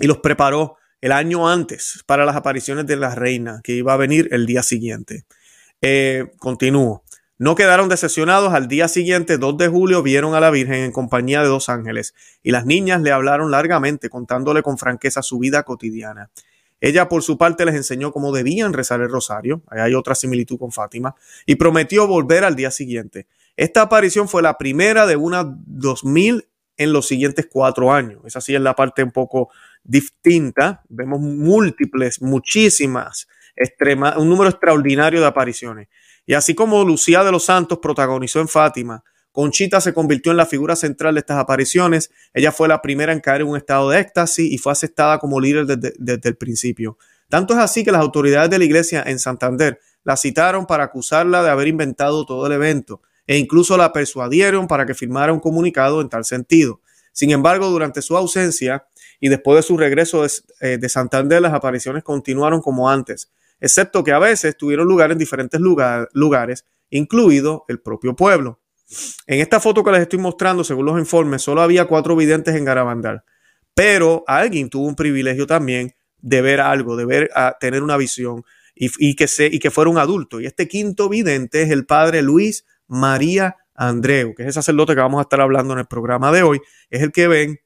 y 0.00 0.06
los 0.06 0.18
preparó 0.18 0.76
el 1.00 1.12
año 1.12 1.48
antes 1.48 2.02
para 2.06 2.24
las 2.24 2.34
apariciones 2.34 2.86
de 2.86 2.96
la 2.96 3.14
reina, 3.14 3.60
que 3.62 3.72
iba 3.72 3.92
a 3.92 3.96
venir 3.96 4.28
el 4.32 4.44
día 4.46 4.64
siguiente. 4.64 5.24
Eh, 5.80 6.32
continúo. 6.38 7.04
No 7.38 7.54
quedaron 7.54 7.88
decepcionados. 7.88 8.52
Al 8.52 8.66
día 8.66 8.88
siguiente, 8.88 9.38
2 9.38 9.56
de 9.56 9.68
julio, 9.68 10.02
vieron 10.02 10.34
a 10.34 10.40
la 10.40 10.50
Virgen 10.50 10.82
en 10.82 10.92
compañía 10.92 11.40
de 11.40 11.46
dos 11.46 11.68
ángeles 11.68 12.14
y 12.42 12.50
las 12.50 12.66
niñas 12.66 13.00
le 13.00 13.12
hablaron 13.12 13.52
largamente, 13.52 14.10
contándole 14.10 14.62
con 14.62 14.76
franqueza 14.76 15.22
su 15.22 15.38
vida 15.38 15.62
cotidiana. 15.62 16.30
Ella, 16.80 17.08
por 17.08 17.22
su 17.22 17.38
parte, 17.38 17.64
les 17.64 17.76
enseñó 17.76 18.12
cómo 18.12 18.32
debían 18.32 18.72
rezar 18.72 19.00
el 19.00 19.08
rosario. 19.08 19.62
Hay 19.68 19.94
otra 19.94 20.16
similitud 20.16 20.58
con 20.58 20.72
Fátima. 20.72 21.14
Y 21.46 21.54
prometió 21.54 22.08
volver 22.08 22.42
al 22.42 22.56
día 22.56 22.72
siguiente. 22.72 23.28
Esta 23.56 23.82
aparición 23.82 24.28
fue 24.28 24.42
la 24.42 24.58
primera 24.58 25.06
de 25.06 25.14
unas 25.14 25.46
dos 25.48 26.04
mil 26.04 26.48
en 26.76 26.92
los 26.92 27.06
siguientes 27.06 27.48
cuatro 27.50 27.92
años. 27.92 28.20
Esa 28.24 28.40
sí 28.40 28.54
es 28.54 28.60
la 28.60 28.74
parte 28.74 29.04
un 29.04 29.12
poco 29.12 29.50
distinta. 29.84 30.82
Vemos 30.88 31.20
múltiples, 31.20 32.20
muchísimas, 32.20 33.28
un 34.16 34.28
número 34.28 34.50
extraordinario 34.50 35.20
de 35.20 35.26
apariciones. 35.26 35.88
Y 36.28 36.34
así 36.34 36.54
como 36.54 36.84
Lucía 36.84 37.24
de 37.24 37.32
los 37.32 37.46
Santos 37.46 37.78
protagonizó 37.80 38.40
en 38.40 38.48
Fátima, 38.48 39.02
Conchita 39.32 39.80
se 39.80 39.94
convirtió 39.94 40.30
en 40.30 40.36
la 40.36 40.44
figura 40.44 40.76
central 40.76 41.14
de 41.14 41.20
estas 41.20 41.38
apariciones. 41.38 42.10
Ella 42.34 42.52
fue 42.52 42.68
la 42.68 42.82
primera 42.82 43.14
en 43.14 43.20
caer 43.20 43.40
en 43.40 43.46
un 43.46 43.56
estado 43.56 43.88
de 43.88 44.00
éxtasis 44.00 44.52
y 44.52 44.58
fue 44.58 44.72
aceptada 44.72 45.20
como 45.20 45.40
líder 45.40 45.64
desde, 45.64 46.28
el 46.28 46.36
principio. 46.36 46.98
Tanto 47.30 47.54
es 47.54 47.60
así 47.60 47.82
que 47.82 47.92
las 47.92 48.02
autoridades 48.02 48.50
de 48.50 48.58
la 48.58 48.66
iglesia 48.66 49.02
en 49.06 49.18
Santander 49.18 49.80
la 50.04 50.18
citaron 50.18 50.66
para 50.66 50.84
acusarla 50.84 51.42
de 51.42 51.48
haber 51.48 51.66
inventado 51.66 52.26
todo 52.26 52.46
el 52.46 52.52
evento 52.52 53.00
e 53.26 53.38
incluso 53.38 53.78
la 53.78 53.94
persuadieron 53.94 54.68
para 54.68 54.84
que 54.84 54.92
firmara 54.92 55.32
un 55.32 55.40
comunicado 55.40 56.02
en 56.02 56.10
tal 56.10 56.26
sentido. 56.26 56.82
Sin 57.12 57.30
embargo, 57.30 57.70
durante 57.70 58.02
su 58.02 58.18
ausencia 58.18 58.86
y 59.18 59.30
después 59.30 59.56
de 59.56 59.62
su 59.62 59.78
regreso 59.78 60.24
de, 60.24 60.30
eh, 60.60 60.76
de 60.76 60.88
Santander, 60.90 61.40
las 61.40 61.54
apariciones 61.54 62.04
continuaron 62.04 62.60
como 62.60 62.90
antes 62.90 63.30
excepto 63.60 64.04
que 64.04 64.12
a 64.12 64.18
veces 64.18 64.56
tuvieron 64.56 64.86
lugar 64.86 65.12
en 65.12 65.18
diferentes 65.18 65.60
lugares, 65.60 66.64
incluido 66.90 67.64
el 67.68 67.80
propio 67.80 68.14
pueblo. 68.16 68.60
En 69.26 69.40
esta 69.40 69.60
foto 69.60 69.84
que 69.84 69.92
les 69.92 70.02
estoy 70.02 70.18
mostrando, 70.18 70.64
según 70.64 70.86
los 70.86 70.98
informes, 70.98 71.42
solo 71.42 71.60
había 71.60 71.84
cuatro 71.84 72.16
videntes 72.16 72.54
en 72.54 72.64
Garabandal, 72.64 73.22
pero 73.74 74.24
alguien 74.26 74.70
tuvo 74.70 74.86
un 74.86 74.96
privilegio 74.96 75.46
también 75.46 75.94
de 76.18 76.40
ver 76.40 76.60
algo, 76.60 76.96
de 76.96 77.04
ver, 77.04 77.30
a 77.34 77.56
tener 77.60 77.82
una 77.82 77.96
visión 77.96 78.44
y, 78.74 79.16
que 79.16 79.28
se, 79.28 79.46
y 79.46 79.58
que 79.58 79.70
fuera 79.70 79.90
un 79.90 79.98
adulto. 79.98 80.40
Y 80.40 80.46
este 80.46 80.68
quinto 80.68 81.08
vidente 81.08 81.62
es 81.62 81.70
el 81.70 81.84
padre 81.84 82.22
Luis 82.22 82.64
María 82.86 83.56
Andreu, 83.74 84.34
que 84.34 84.42
es 84.42 84.48
el 84.48 84.52
sacerdote 84.52 84.94
que 84.94 85.00
vamos 85.00 85.18
a 85.18 85.22
estar 85.22 85.40
hablando 85.40 85.74
en 85.74 85.80
el 85.80 85.86
programa 85.86 86.32
de 86.32 86.42
hoy. 86.42 86.60
Es 86.90 87.02
el 87.02 87.12
que 87.12 87.28
ven 87.28 87.60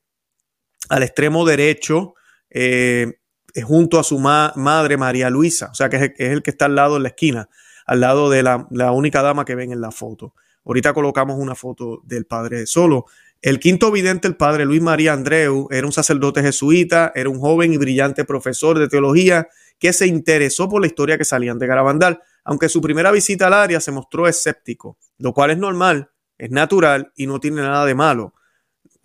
al 0.88 1.02
extremo 1.02 1.44
derecho 1.44 2.14
eh, 2.50 3.20
junto 3.61 3.99
a 3.99 4.04
su 4.04 4.18
madre 4.18 4.97
María 4.97 5.28
Luisa, 5.28 5.68
o 5.71 5.75
sea 5.75 5.88
que 5.88 5.97
es 5.97 6.30
el, 6.30 6.42
que 6.42 6.50
está 6.50 6.66
al 6.66 6.75
lado 6.75 6.97
en 6.97 7.02
la 7.02 7.11
esquina, 7.11 7.49
al 7.87 8.00
lado 8.00 8.30
de 8.30 8.42
la, 8.42 8.66
la, 8.71 8.92
única 8.92 9.23
dama 9.23 9.44
que 9.44 9.54
ven 9.54 9.73
en 9.73 9.80
la 9.80 9.90
foto. 9.90 10.35
Ahorita 10.64 10.94
colocamos 10.94 11.38
una 11.38 11.54
foto 11.54 12.00
del 12.04 12.25
padre 12.25 12.66
solo. 12.66 13.06
El 13.42 13.59
quinto 13.59 13.90
vidente, 13.90 14.28
el 14.28 14.37
padre 14.37 14.64
Luis 14.64 14.80
María 14.80 15.12
Andreu, 15.12 15.66
era 15.71 15.87
un 15.87 15.92
sacerdote 15.92 16.42
jesuita, 16.42 17.12
era 17.14 17.28
un 17.28 17.40
joven 17.40 17.73
y 17.73 17.76
brillante 17.76 18.25
profesor 18.25 18.78
de 18.78 18.88
teología 18.88 19.49
que 19.80 19.92
se 19.92 20.06
interesó 20.06 20.68
por 20.68 20.80
la 20.80 20.87
historia 20.87 21.18
que 21.18 21.25
salían 21.25 21.59
de 21.59 21.66
Garabandal, 21.66 22.21
aunque 22.44 22.68
su 22.68 22.80
primera 22.80 23.11
visita 23.11 23.49
al 23.49 23.54
área 23.54 23.80
se 23.80 23.90
mostró 23.90 24.28
escéptico, 24.28 24.97
lo 25.18 25.35
cual 25.35 25.50
es 25.50 25.59
normal, 25.59 26.11
es 26.38 26.50
natural 26.50 27.12
y 27.16 27.26
no 27.26 27.40
tiene 27.40 27.62
nada 27.62 27.85
de 27.85 27.97
malo 27.97 28.32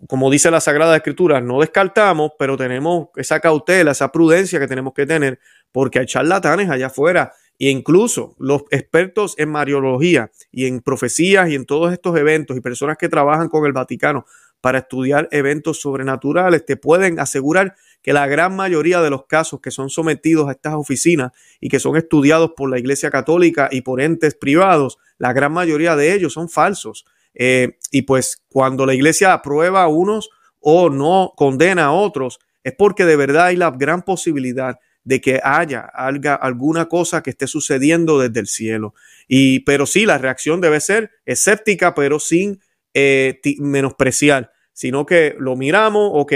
como 0.06 0.30
dice 0.30 0.50
la 0.50 0.60
Sagrada 0.60 0.96
Escritura, 0.96 1.40
no 1.40 1.60
descartamos, 1.60 2.32
pero 2.38 2.56
tenemos 2.56 3.08
esa 3.16 3.40
cautela, 3.40 3.90
esa 3.90 4.12
prudencia 4.12 4.60
que 4.60 4.68
tenemos 4.68 4.94
que 4.94 5.06
tener, 5.06 5.40
porque 5.72 5.98
hay 5.98 6.06
charlatanes 6.06 6.70
allá 6.70 6.86
afuera 6.86 7.32
e 7.58 7.70
incluso 7.70 8.36
los 8.38 8.62
expertos 8.70 9.34
en 9.36 9.48
mariología 9.48 10.30
y 10.52 10.66
en 10.66 10.80
profecías 10.80 11.50
y 11.50 11.56
en 11.56 11.66
todos 11.66 11.92
estos 11.92 12.16
eventos 12.16 12.56
y 12.56 12.60
personas 12.60 12.96
que 12.96 13.08
trabajan 13.08 13.48
con 13.48 13.66
el 13.66 13.72
Vaticano 13.72 14.26
para 14.60 14.78
estudiar 14.78 15.28
eventos 15.32 15.80
sobrenaturales 15.80 16.64
te 16.64 16.76
pueden 16.76 17.18
asegurar 17.18 17.74
que 18.02 18.12
la 18.12 18.26
gran 18.26 18.54
mayoría 18.54 19.00
de 19.00 19.10
los 19.10 19.26
casos 19.26 19.60
que 19.60 19.70
son 19.70 19.90
sometidos 19.90 20.48
a 20.48 20.52
estas 20.52 20.74
oficinas 20.74 21.32
y 21.60 21.68
que 21.68 21.80
son 21.80 21.96
estudiados 21.96 22.52
por 22.56 22.70
la 22.70 22.78
Iglesia 22.78 23.10
Católica 23.10 23.68
y 23.72 23.82
por 23.82 24.00
entes 24.00 24.34
privados, 24.34 24.98
la 25.18 25.32
gran 25.32 25.52
mayoría 25.52 25.96
de 25.96 26.14
ellos 26.14 26.32
son 26.32 26.48
falsos. 26.48 27.04
Eh, 27.38 27.78
y 27.90 28.02
pues 28.02 28.42
cuando 28.50 28.84
la 28.84 28.94
iglesia 28.94 29.32
aprueba 29.32 29.84
a 29.84 29.88
unos 29.88 30.28
o 30.60 30.90
no 30.90 31.32
condena 31.36 31.86
a 31.86 31.92
otros, 31.92 32.40
es 32.64 32.74
porque 32.76 33.06
de 33.06 33.16
verdad 33.16 33.46
hay 33.46 33.56
la 33.56 33.70
gran 33.70 34.02
posibilidad 34.02 34.78
de 35.04 35.22
que 35.22 35.40
haya 35.42 35.80
alguna 35.80 36.86
cosa 36.86 37.22
que 37.22 37.30
esté 37.30 37.46
sucediendo 37.46 38.18
desde 38.18 38.40
el 38.40 38.46
cielo. 38.46 38.92
Y, 39.26 39.60
pero 39.60 39.86
sí, 39.86 40.04
la 40.04 40.18
reacción 40.18 40.60
debe 40.60 40.80
ser 40.80 41.12
escéptica, 41.24 41.94
pero 41.94 42.18
sin 42.20 42.60
eh, 42.92 43.40
menospreciar, 43.58 44.52
sino 44.74 45.06
que 45.06 45.34
lo 45.38 45.56
miramos, 45.56 46.10
ok, 46.12 46.32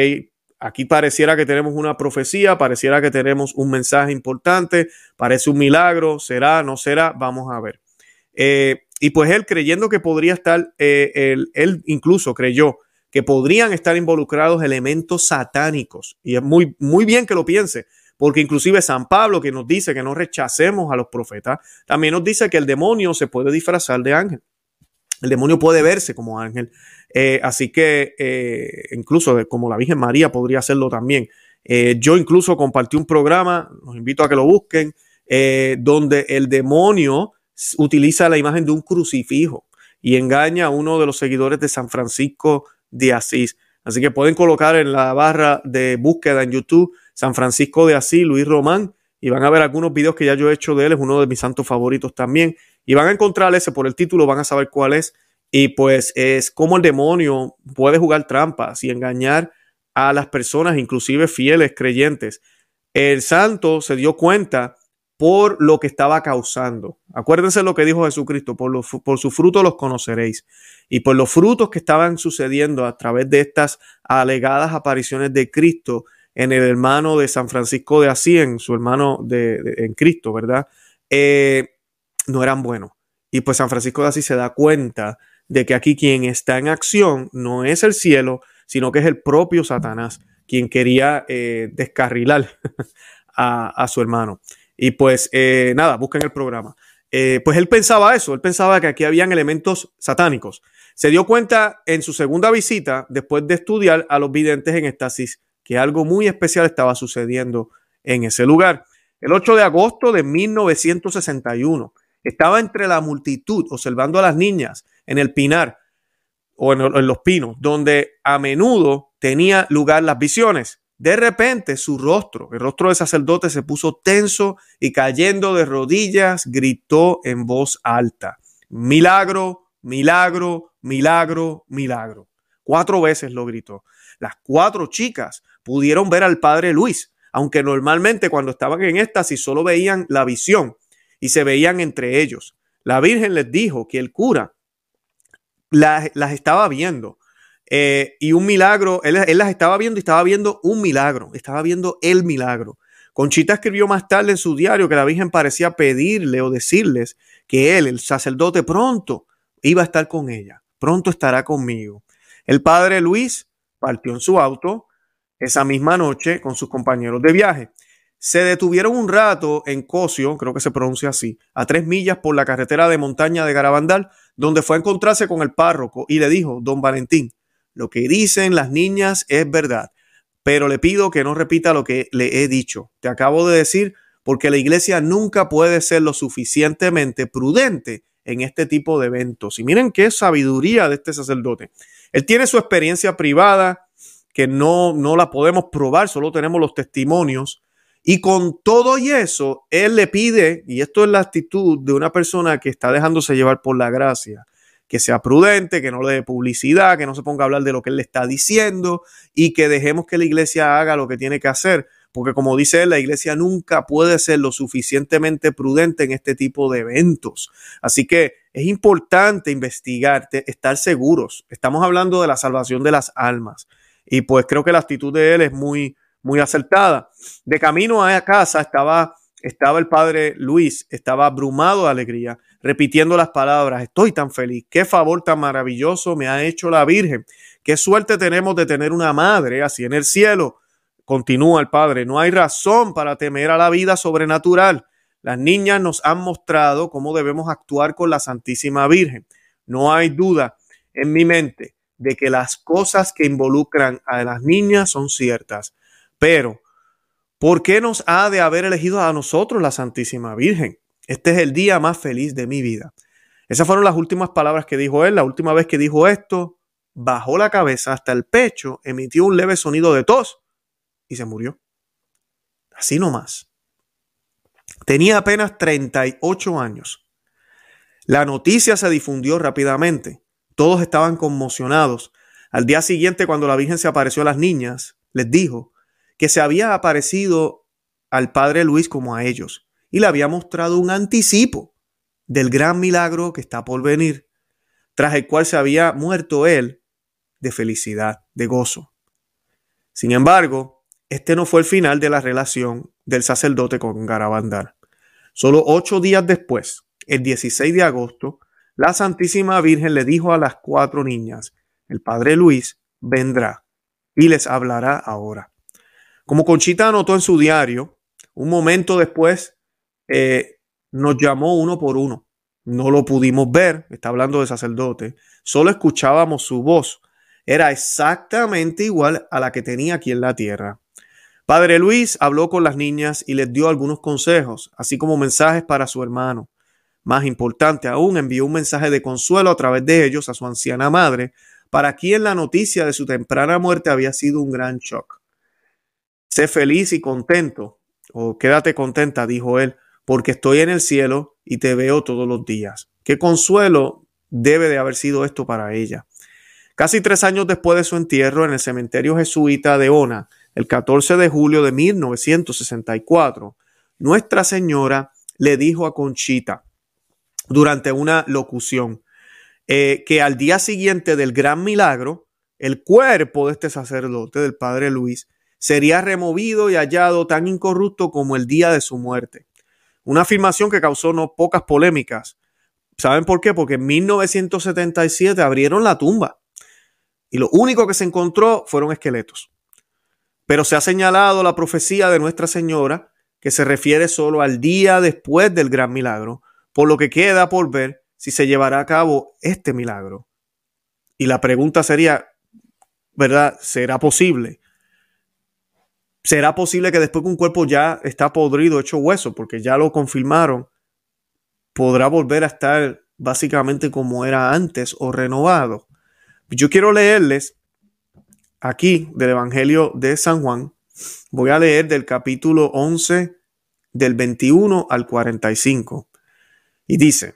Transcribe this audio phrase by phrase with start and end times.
[0.58, 6.18] aquí pareciera que tenemos una profecía, pareciera que tenemos un mensaje importante, parece un milagro,
[6.18, 7.80] será, no será, vamos a ver.
[8.32, 12.78] Eh, y pues él creyendo que podría estar, eh, él, incluso creyó
[13.10, 16.16] que podrían estar involucrados elementos satánicos.
[16.22, 19.92] Y es muy, muy bien que lo piense, porque inclusive San Pablo, que nos dice
[19.92, 24.00] que no rechacemos a los profetas, también nos dice que el demonio se puede disfrazar
[24.04, 24.42] de ángel.
[25.20, 26.70] El demonio puede verse como ángel.
[27.12, 31.28] Eh, así que eh, incluso como la Virgen María podría hacerlo también.
[31.98, 34.94] yo incluso compartí un programa, los invito a que lo busquen,
[35.80, 37.32] donde el demonio
[37.78, 39.66] utiliza la imagen de un crucifijo
[40.00, 43.56] y engaña a uno de los seguidores de San Francisco de Asís.
[43.84, 48.24] Así que pueden colocar en la barra de búsqueda en YouTube San Francisco de Asís,
[48.24, 50.92] Luis Román, y van a ver algunos videos que ya yo he hecho de él,
[50.92, 52.56] es uno de mis santos favoritos también.
[52.84, 55.14] Y van a encontrar ese por el título, van a saber cuál es.
[55.50, 59.52] Y pues es como el demonio puede jugar trampas y engañar
[59.94, 62.40] a las personas, inclusive fieles, creyentes.
[62.94, 64.74] El santo se dio cuenta
[65.22, 66.98] por lo que estaba causando.
[67.14, 70.44] Acuérdense lo que dijo Jesucristo, por, los, por sus frutos los conoceréis.
[70.88, 76.06] Y por los frutos que estaban sucediendo a través de estas alegadas apariciones de Cristo
[76.34, 80.66] en el hermano de San Francisco de Asís, en su hermano de, en Cristo, ¿verdad?
[81.08, 81.68] Eh,
[82.26, 82.90] no eran buenos.
[83.30, 86.66] Y pues San Francisco de Asís se da cuenta de que aquí quien está en
[86.66, 92.58] acción no es el cielo, sino que es el propio Satanás, quien quería eh, descarrilar
[93.36, 94.40] a su hermano.
[94.84, 96.74] Y pues eh, nada, busquen el programa.
[97.12, 100.60] eh, pues él pensaba eso, él pensaba que aquí habían elementos satánicos.
[100.96, 105.40] Se dio cuenta en su segunda visita, después de estudiar a los videntes en éxtasis,
[105.62, 107.70] que algo muy especial estaba sucediendo
[108.02, 108.84] en ese lugar.
[109.20, 115.18] El 8 de agosto de 1961, estaba entre la multitud observando a las niñas en
[115.18, 115.78] el pinar
[116.56, 120.81] o en, los pinos, donde a menudo tenía lugar las visiones.
[121.02, 126.44] De repente su rostro, el rostro del sacerdote se puso tenso y cayendo de rodillas
[126.46, 132.28] gritó en voz alta, milagro, milagro, milagro, milagro.
[132.62, 133.82] Cuatro veces lo gritó.
[134.20, 139.64] Las cuatro chicas pudieron ver al padre Luis, aunque normalmente cuando estaban en éxtasis solo
[139.64, 140.76] veían la visión
[141.18, 142.54] y se veían entre ellos.
[142.84, 144.54] La Virgen les dijo que el cura
[145.68, 147.18] las, estaba viendo.
[147.74, 151.98] Eh, y un milagro, él, las estaba viendo y estaba viendo un milagro, estaba viendo
[152.02, 152.78] el milagro.
[153.14, 157.78] Conchita escribió más tarde en su diario que la Virgen parecía pedirle o decirles que
[157.78, 159.24] él, el sacerdote, pronto
[159.62, 162.02] iba a estar con ella, pronto estará conmigo.
[162.44, 163.48] El padre Luis
[163.78, 164.88] partió en su auto
[165.38, 167.70] esa misma noche con sus compañeros de viaje.
[168.18, 172.36] Se detuvieron un rato en Cosio, creo que se pronuncia así, a tres millas por
[172.36, 176.28] la carretera de montaña de Garabandal, donde fue a encontrarse con el párroco y le
[176.28, 177.32] dijo, don Valentín,
[177.74, 179.92] lo que dicen las niñas es verdad,
[180.42, 182.90] pero le pido que no repita lo que le he dicho.
[183.00, 188.66] Te acabo de decir porque la iglesia nunca puede ser lo suficientemente prudente en este
[188.66, 189.58] tipo de eventos.
[189.58, 191.70] Y miren qué sabiduría de este sacerdote.
[192.12, 193.88] Él tiene su experiencia privada
[194.32, 197.62] que no, no la podemos probar, solo tenemos los testimonios.
[198.04, 202.10] Y con todo y eso, él le pide, y esto es la actitud de una
[202.10, 204.44] persona que está dejándose llevar por la gracia,
[204.92, 207.72] que sea prudente, que no le dé publicidad, que no se ponga a hablar de
[207.72, 209.00] lo que él le está diciendo
[209.32, 211.88] y que dejemos que la iglesia haga lo que tiene que hacer.
[212.12, 216.70] Porque como dice él, la iglesia nunca puede ser lo suficientemente prudente en este tipo
[216.70, 217.50] de eventos.
[217.80, 221.46] Así que es importante investigar, estar seguros.
[221.48, 223.68] Estamos hablando de la salvación de las almas.
[224.04, 227.08] Y pues creo que la actitud de él es muy, muy acertada.
[227.46, 233.30] De camino a casa estaba, estaba el padre Luis, estaba abrumado de alegría repitiendo las
[233.30, 237.26] palabras, estoy tan feliz, qué favor tan maravilloso me ha hecho la Virgen,
[237.62, 240.58] qué suerte tenemos de tener una madre así en el cielo.
[241.04, 244.86] Continúa el Padre, no hay razón para temer a la vida sobrenatural.
[245.20, 249.26] Las niñas nos han mostrado cómo debemos actuar con la Santísima Virgen.
[249.66, 250.56] No hay duda
[250.94, 255.74] en mi mente de que las cosas que involucran a las niñas son ciertas.
[256.18, 256.61] Pero,
[257.42, 260.78] ¿por qué nos ha de haber elegido a nosotros la Santísima Virgen?
[261.08, 262.94] Este es el día más feliz de mi vida.
[263.48, 265.16] Esas fueron las últimas palabras que dijo él.
[265.16, 266.60] La última vez que dijo esto,
[266.94, 270.38] bajó la cabeza hasta el pecho, emitió un leve sonido de tos
[271.08, 271.58] y se murió.
[272.76, 273.50] Así nomás.
[274.86, 277.08] Tenía apenas 38 años.
[278.06, 280.22] La noticia se difundió rápidamente.
[280.54, 282.12] Todos estaban conmocionados.
[282.52, 285.71] Al día siguiente, cuando la Virgen se apareció a las niñas, les dijo
[286.22, 287.66] que se había aparecido
[288.08, 291.74] al Padre Luis como a ellos y le había mostrado un anticipo
[292.28, 294.28] del gran milagro que está por venir,
[294.94, 296.80] tras el cual se había muerto él
[297.40, 298.92] de felicidad, de gozo.
[299.92, 304.76] Sin embargo, este no fue el final de la relación del sacerdote con Garabandar.
[305.32, 308.38] Solo ocho días después, el 16 de agosto,
[308.76, 311.52] la Santísima Virgen le dijo a las cuatro niñas,
[311.88, 313.64] el Padre Luis vendrá
[314.14, 315.51] y les hablará ahora.
[316.32, 317.98] Como Conchita anotó en su diario,
[318.32, 319.58] un momento después
[320.08, 322.26] eh, nos llamó uno por uno.
[322.64, 327.02] No lo pudimos ver, está hablando de sacerdote, solo escuchábamos su voz.
[327.44, 330.80] Era exactamente igual a la que tenía aquí en la tierra.
[331.44, 335.86] Padre Luis habló con las niñas y les dio algunos consejos, así como mensajes para
[335.86, 336.48] su hermano.
[337.04, 340.88] Más importante aún, envió un mensaje de consuelo a través de ellos a su anciana
[340.88, 341.34] madre,
[341.68, 345.21] para quien la noticia de su temprana muerte había sido un gran shock.
[346.34, 347.78] Sé feliz y contento,
[348.14, 352.46] o quédate contenta, dijo él, porque estoy en el cielo y te veo todos los
[352.46, 352.88] días.
[353.04, 356.06] Qué consuelo debe de haber sido esto para ella.
[356.74, 361.18] Casi tres años después de su entierro en el cementerio jesuita de Ona, el 14
[361.18, 363.54] de julio de 1964,
[363.98, 366.64] Nuestra Señora le dijo a Conchita
[367.50, 369.02] durante una locución
[369.66, 372.26] eh, que al día siguiente del gran milagro,
[372.58, 375.28] el cuerpo de este sacerdote, del padre Luis,
[375.62, 379.46] sería removido y hallado tan incorrupto como el día de su muerte.
[380.02, 382.36] Una afirmación que causó no pocas polémicas.
[382.98, 383.54] ¿Saben por qué?
[383.54, 386.40] Porque en 1977 abrieron la tumba
[387.30, 389.52] y lo único que se encontró fueron esqueletos.
[390.46, 395.00] Pero se ha señalado la profecía de Nuestra Señora que se refiere solo al día
[395.00, 399.36] después del gran milagro, por lo que queda por ver si se llevará a cabo
[399.40, 400.26] este milagro.
[401.18, 402.26] Y la pregunta sería,
[403.12, 403.56] ¿verdad?
[403.60, 404.61] ¿Será posible?
[406.24, 409.90] ¿Será posible que después que un cuerpo ya está podrido, hecho hueso, porque ya lo
[409.90, 410.68] confirmaron,
[411.72, 415.88] podrá volver a estar básicamente como era antes o renovado?
[416.48, 417.56] Yo quiero leerles
[418.60, 420.72] aquí del Evangelio de San Juan.
[421.30, 423.36] Voy a leer del capítulo 11,
[423.92, 426.08] del 21 al 45.
[426.86, 427.34] Y dice,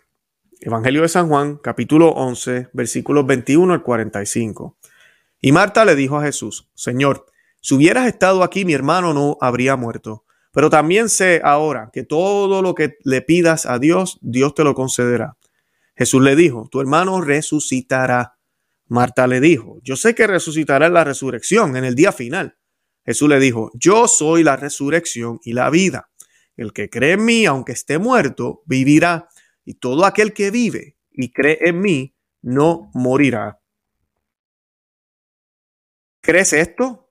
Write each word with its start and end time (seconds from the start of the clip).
Evangelio 0.60 1.02
de 1.02 1.08
San 1.08 1.28
Juan, 1.28 1.56
capítulo 1.56 2.10
11, 2.10 2.68
versículos 2.72 3.26
21 3.26 3.72
al 3.72 3.82
45. 3.82 4.76
Y 5.40 5.52
Marta 5.52 5.84
le 5.84 5.96
dijo 5.96 6.18
a 6.18 6.22
Jesús, 6.22 6.68
Señor, 6.74 7.26
si 7.66 7.74
hubieras 7.74 8.06
estado 8.06 8.44
aquí, 8.44 8.64
mi 8.64 8.74
hermano 8.74 9.12
no 9.12 9.38
habría 9.40 9.74
muerto. 9.74 10.24
Pero 10.52 10.70
también 10.70 11.08
sé 11.08 11.40
ahora 11.42 11.90
que 11.92 12.04
todo 12.04 12.62
lo 12.62 12.76
que 12.76 12.94
le 13.02 13.22
pidas 13.22 13.66
a 13.66 13.80
Dios, 13.80 14.20
Dios 14.22 14.54
te 14.54 14.62
lo 14.62 14.72
concederá. 14.72 15.36
Jesús 15.96 16.22
le 16.22 16.36
dijo, 16.36 16.68
tu 16.70 16.80
hermano 16.80 17.20
resucitará. 17.20 18.38
Marta 18.86 19.26
le 19.26 19.40
dijo, 19.40 19.80
yo 19.82 19.96
sé 19.96 20.14
que 20.14 20.28
resucitará 20.28 20.86
en 20.86 20.94
la 20.94 21.02
resurrección, 21.02 21.76
en 21.76 21.84
el 21.84 21.96
día 21.96 22.12
final. 22.12 22.56
Jesús 23.04 23.28
le 23.28 23.40
dijo, 23.40 23.72
yo 23.74 24.06
soy 24.06 24.44
la 24.44 24.54
resurrección 24.54 25.40
y 25.42 25.52
la 25.52 25.68
vida. 25.68 26.08
El 26.56 26.72
que 26.72 26.88
cree 26.88 27.14
en 27.14 27.24
mí, 27.24 27.46
aunque 27.46 27.72
esté 27.72 27.98
muerto, 27.98 28.62
vivirá. 28.66 29.28
Y 29.64 29.74
todo 29.74 30.04
aquel 30.04 30.32
que 30.34 30.52
vive 30.52 30.98
y 31.10 31.32
cree 31.32 31.58
en 31.62 31.80
mí, 31.80 32.14
no 32.42 32.92
morirá. 32.94 33.58
¿Crees 36.20 36.52
esto? 36.52 37.05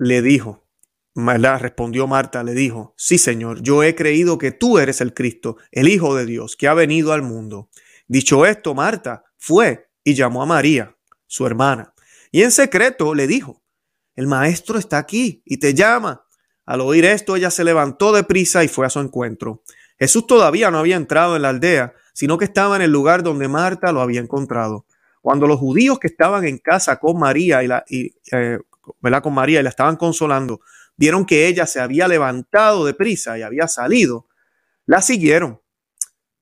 Le 0.00 0.22
dijo. 0.22 0.66
Respondió 1.14 2.06
Marta, 2.06 2.42
le 2.42 2.54
dijo, 2.54 2.94
sí 2.96 3.18
Señor, 3.18 3.60
yo 3.60 3.82
he 3.82 3.94
creído 3.94 4.38
que 4.38 4.50
tú 4.50 4.78
eres 4.78 5.02
el 5.02 5.12
Cristo, 5.12 5.58
el 5.72 5.88
Hijo 5.88 6.14
de 6.14 6.24
Dios, 6.24 6.56
que 6.56 6.68
ha 6.68 6.74
venido 6.74 7.12
al 7.12 7.20
mundo. 7.20 7.68
Dicho 8.08 8.46
esto, 8.46 8.74
Marta 8.74 9.24
fue 9.36 9.90
y 10.02 10.14
llamó 10.14 10.42
a 10.42 10.46
María, 10.46 10.96
su 11.26 11.46
hermana, 11.46 11.92
y 12.32 12.42
en 12.42 12.50
secreto 12.50 13.14
le 13.14 13.26
dijo, 13.26 13.62
el 14.16 14.26
Maestro 14.26 14.78
está 14.78 14.96
aquí 14.96 15.42
y 15.44 15.58
te 15.58 15.74
llama. 15.74 16.24
Al 16.64 16.80
oír 16.80 17.04
esto, 17.04 17.36
ella 17.36 17.50
se 17.50 17.64
levantó 17.64 18.12
de 18.12 18.24
prisa 18.24 18.64
y 18.64 18.68
fue 18.68 18.86
a 18.86 18.90
su 18.90 19.00
encuentro. 19.00 19.62
Jesús 19.98 20.26
todavía 20.26 20.70
no 20.70 20.78
había 20.78 20.96
entrado 20.96 21.36
en 21.36 21.42
la 21.42 21.50
aldea, 21.50 21.92
sino 22.14 22.38
que 22.38 22.46
estaba 22.46 22.76
en 22.76 22.82
el 22.82 22.90
lugar 22.90 23.22
donde 23.22 23.48
Marta 23.48 23.92
lo 23.92 24.00
había 24.00 24.20
encontrado. 24.20 24.86
Cuando 25.20 25.46
los 25.46 25.58
judíos 25.58 25.98
que 25.98 26.06
estaban 26.06 26.46
en 26.46 26.56
casa 26.56 26.98
con 26.98 27.18
María 27.18 27.62
y 27.62 27.66
la, 27.66 27.84
eh, 27.90 28.60
con 29.22 29.34
María 29.34 29.60
y 29.60 29.62
la 29.62 29.68
estaban 29.68 29.96
consolando, 29.96 30.60
vieron 30.96 31.24
que 31.24 31.46
ella 31.46 31.66
se 31.66 31.80
había 31.80 32.08
levantado 32.08 32.84
de 32.84 32.94
prisa 32.94 33.38
y 33.38 33.42
había 33.42 33.68
salido, 33.68 34.28
la 34.86 35.02
siguieron. 35.02 35.60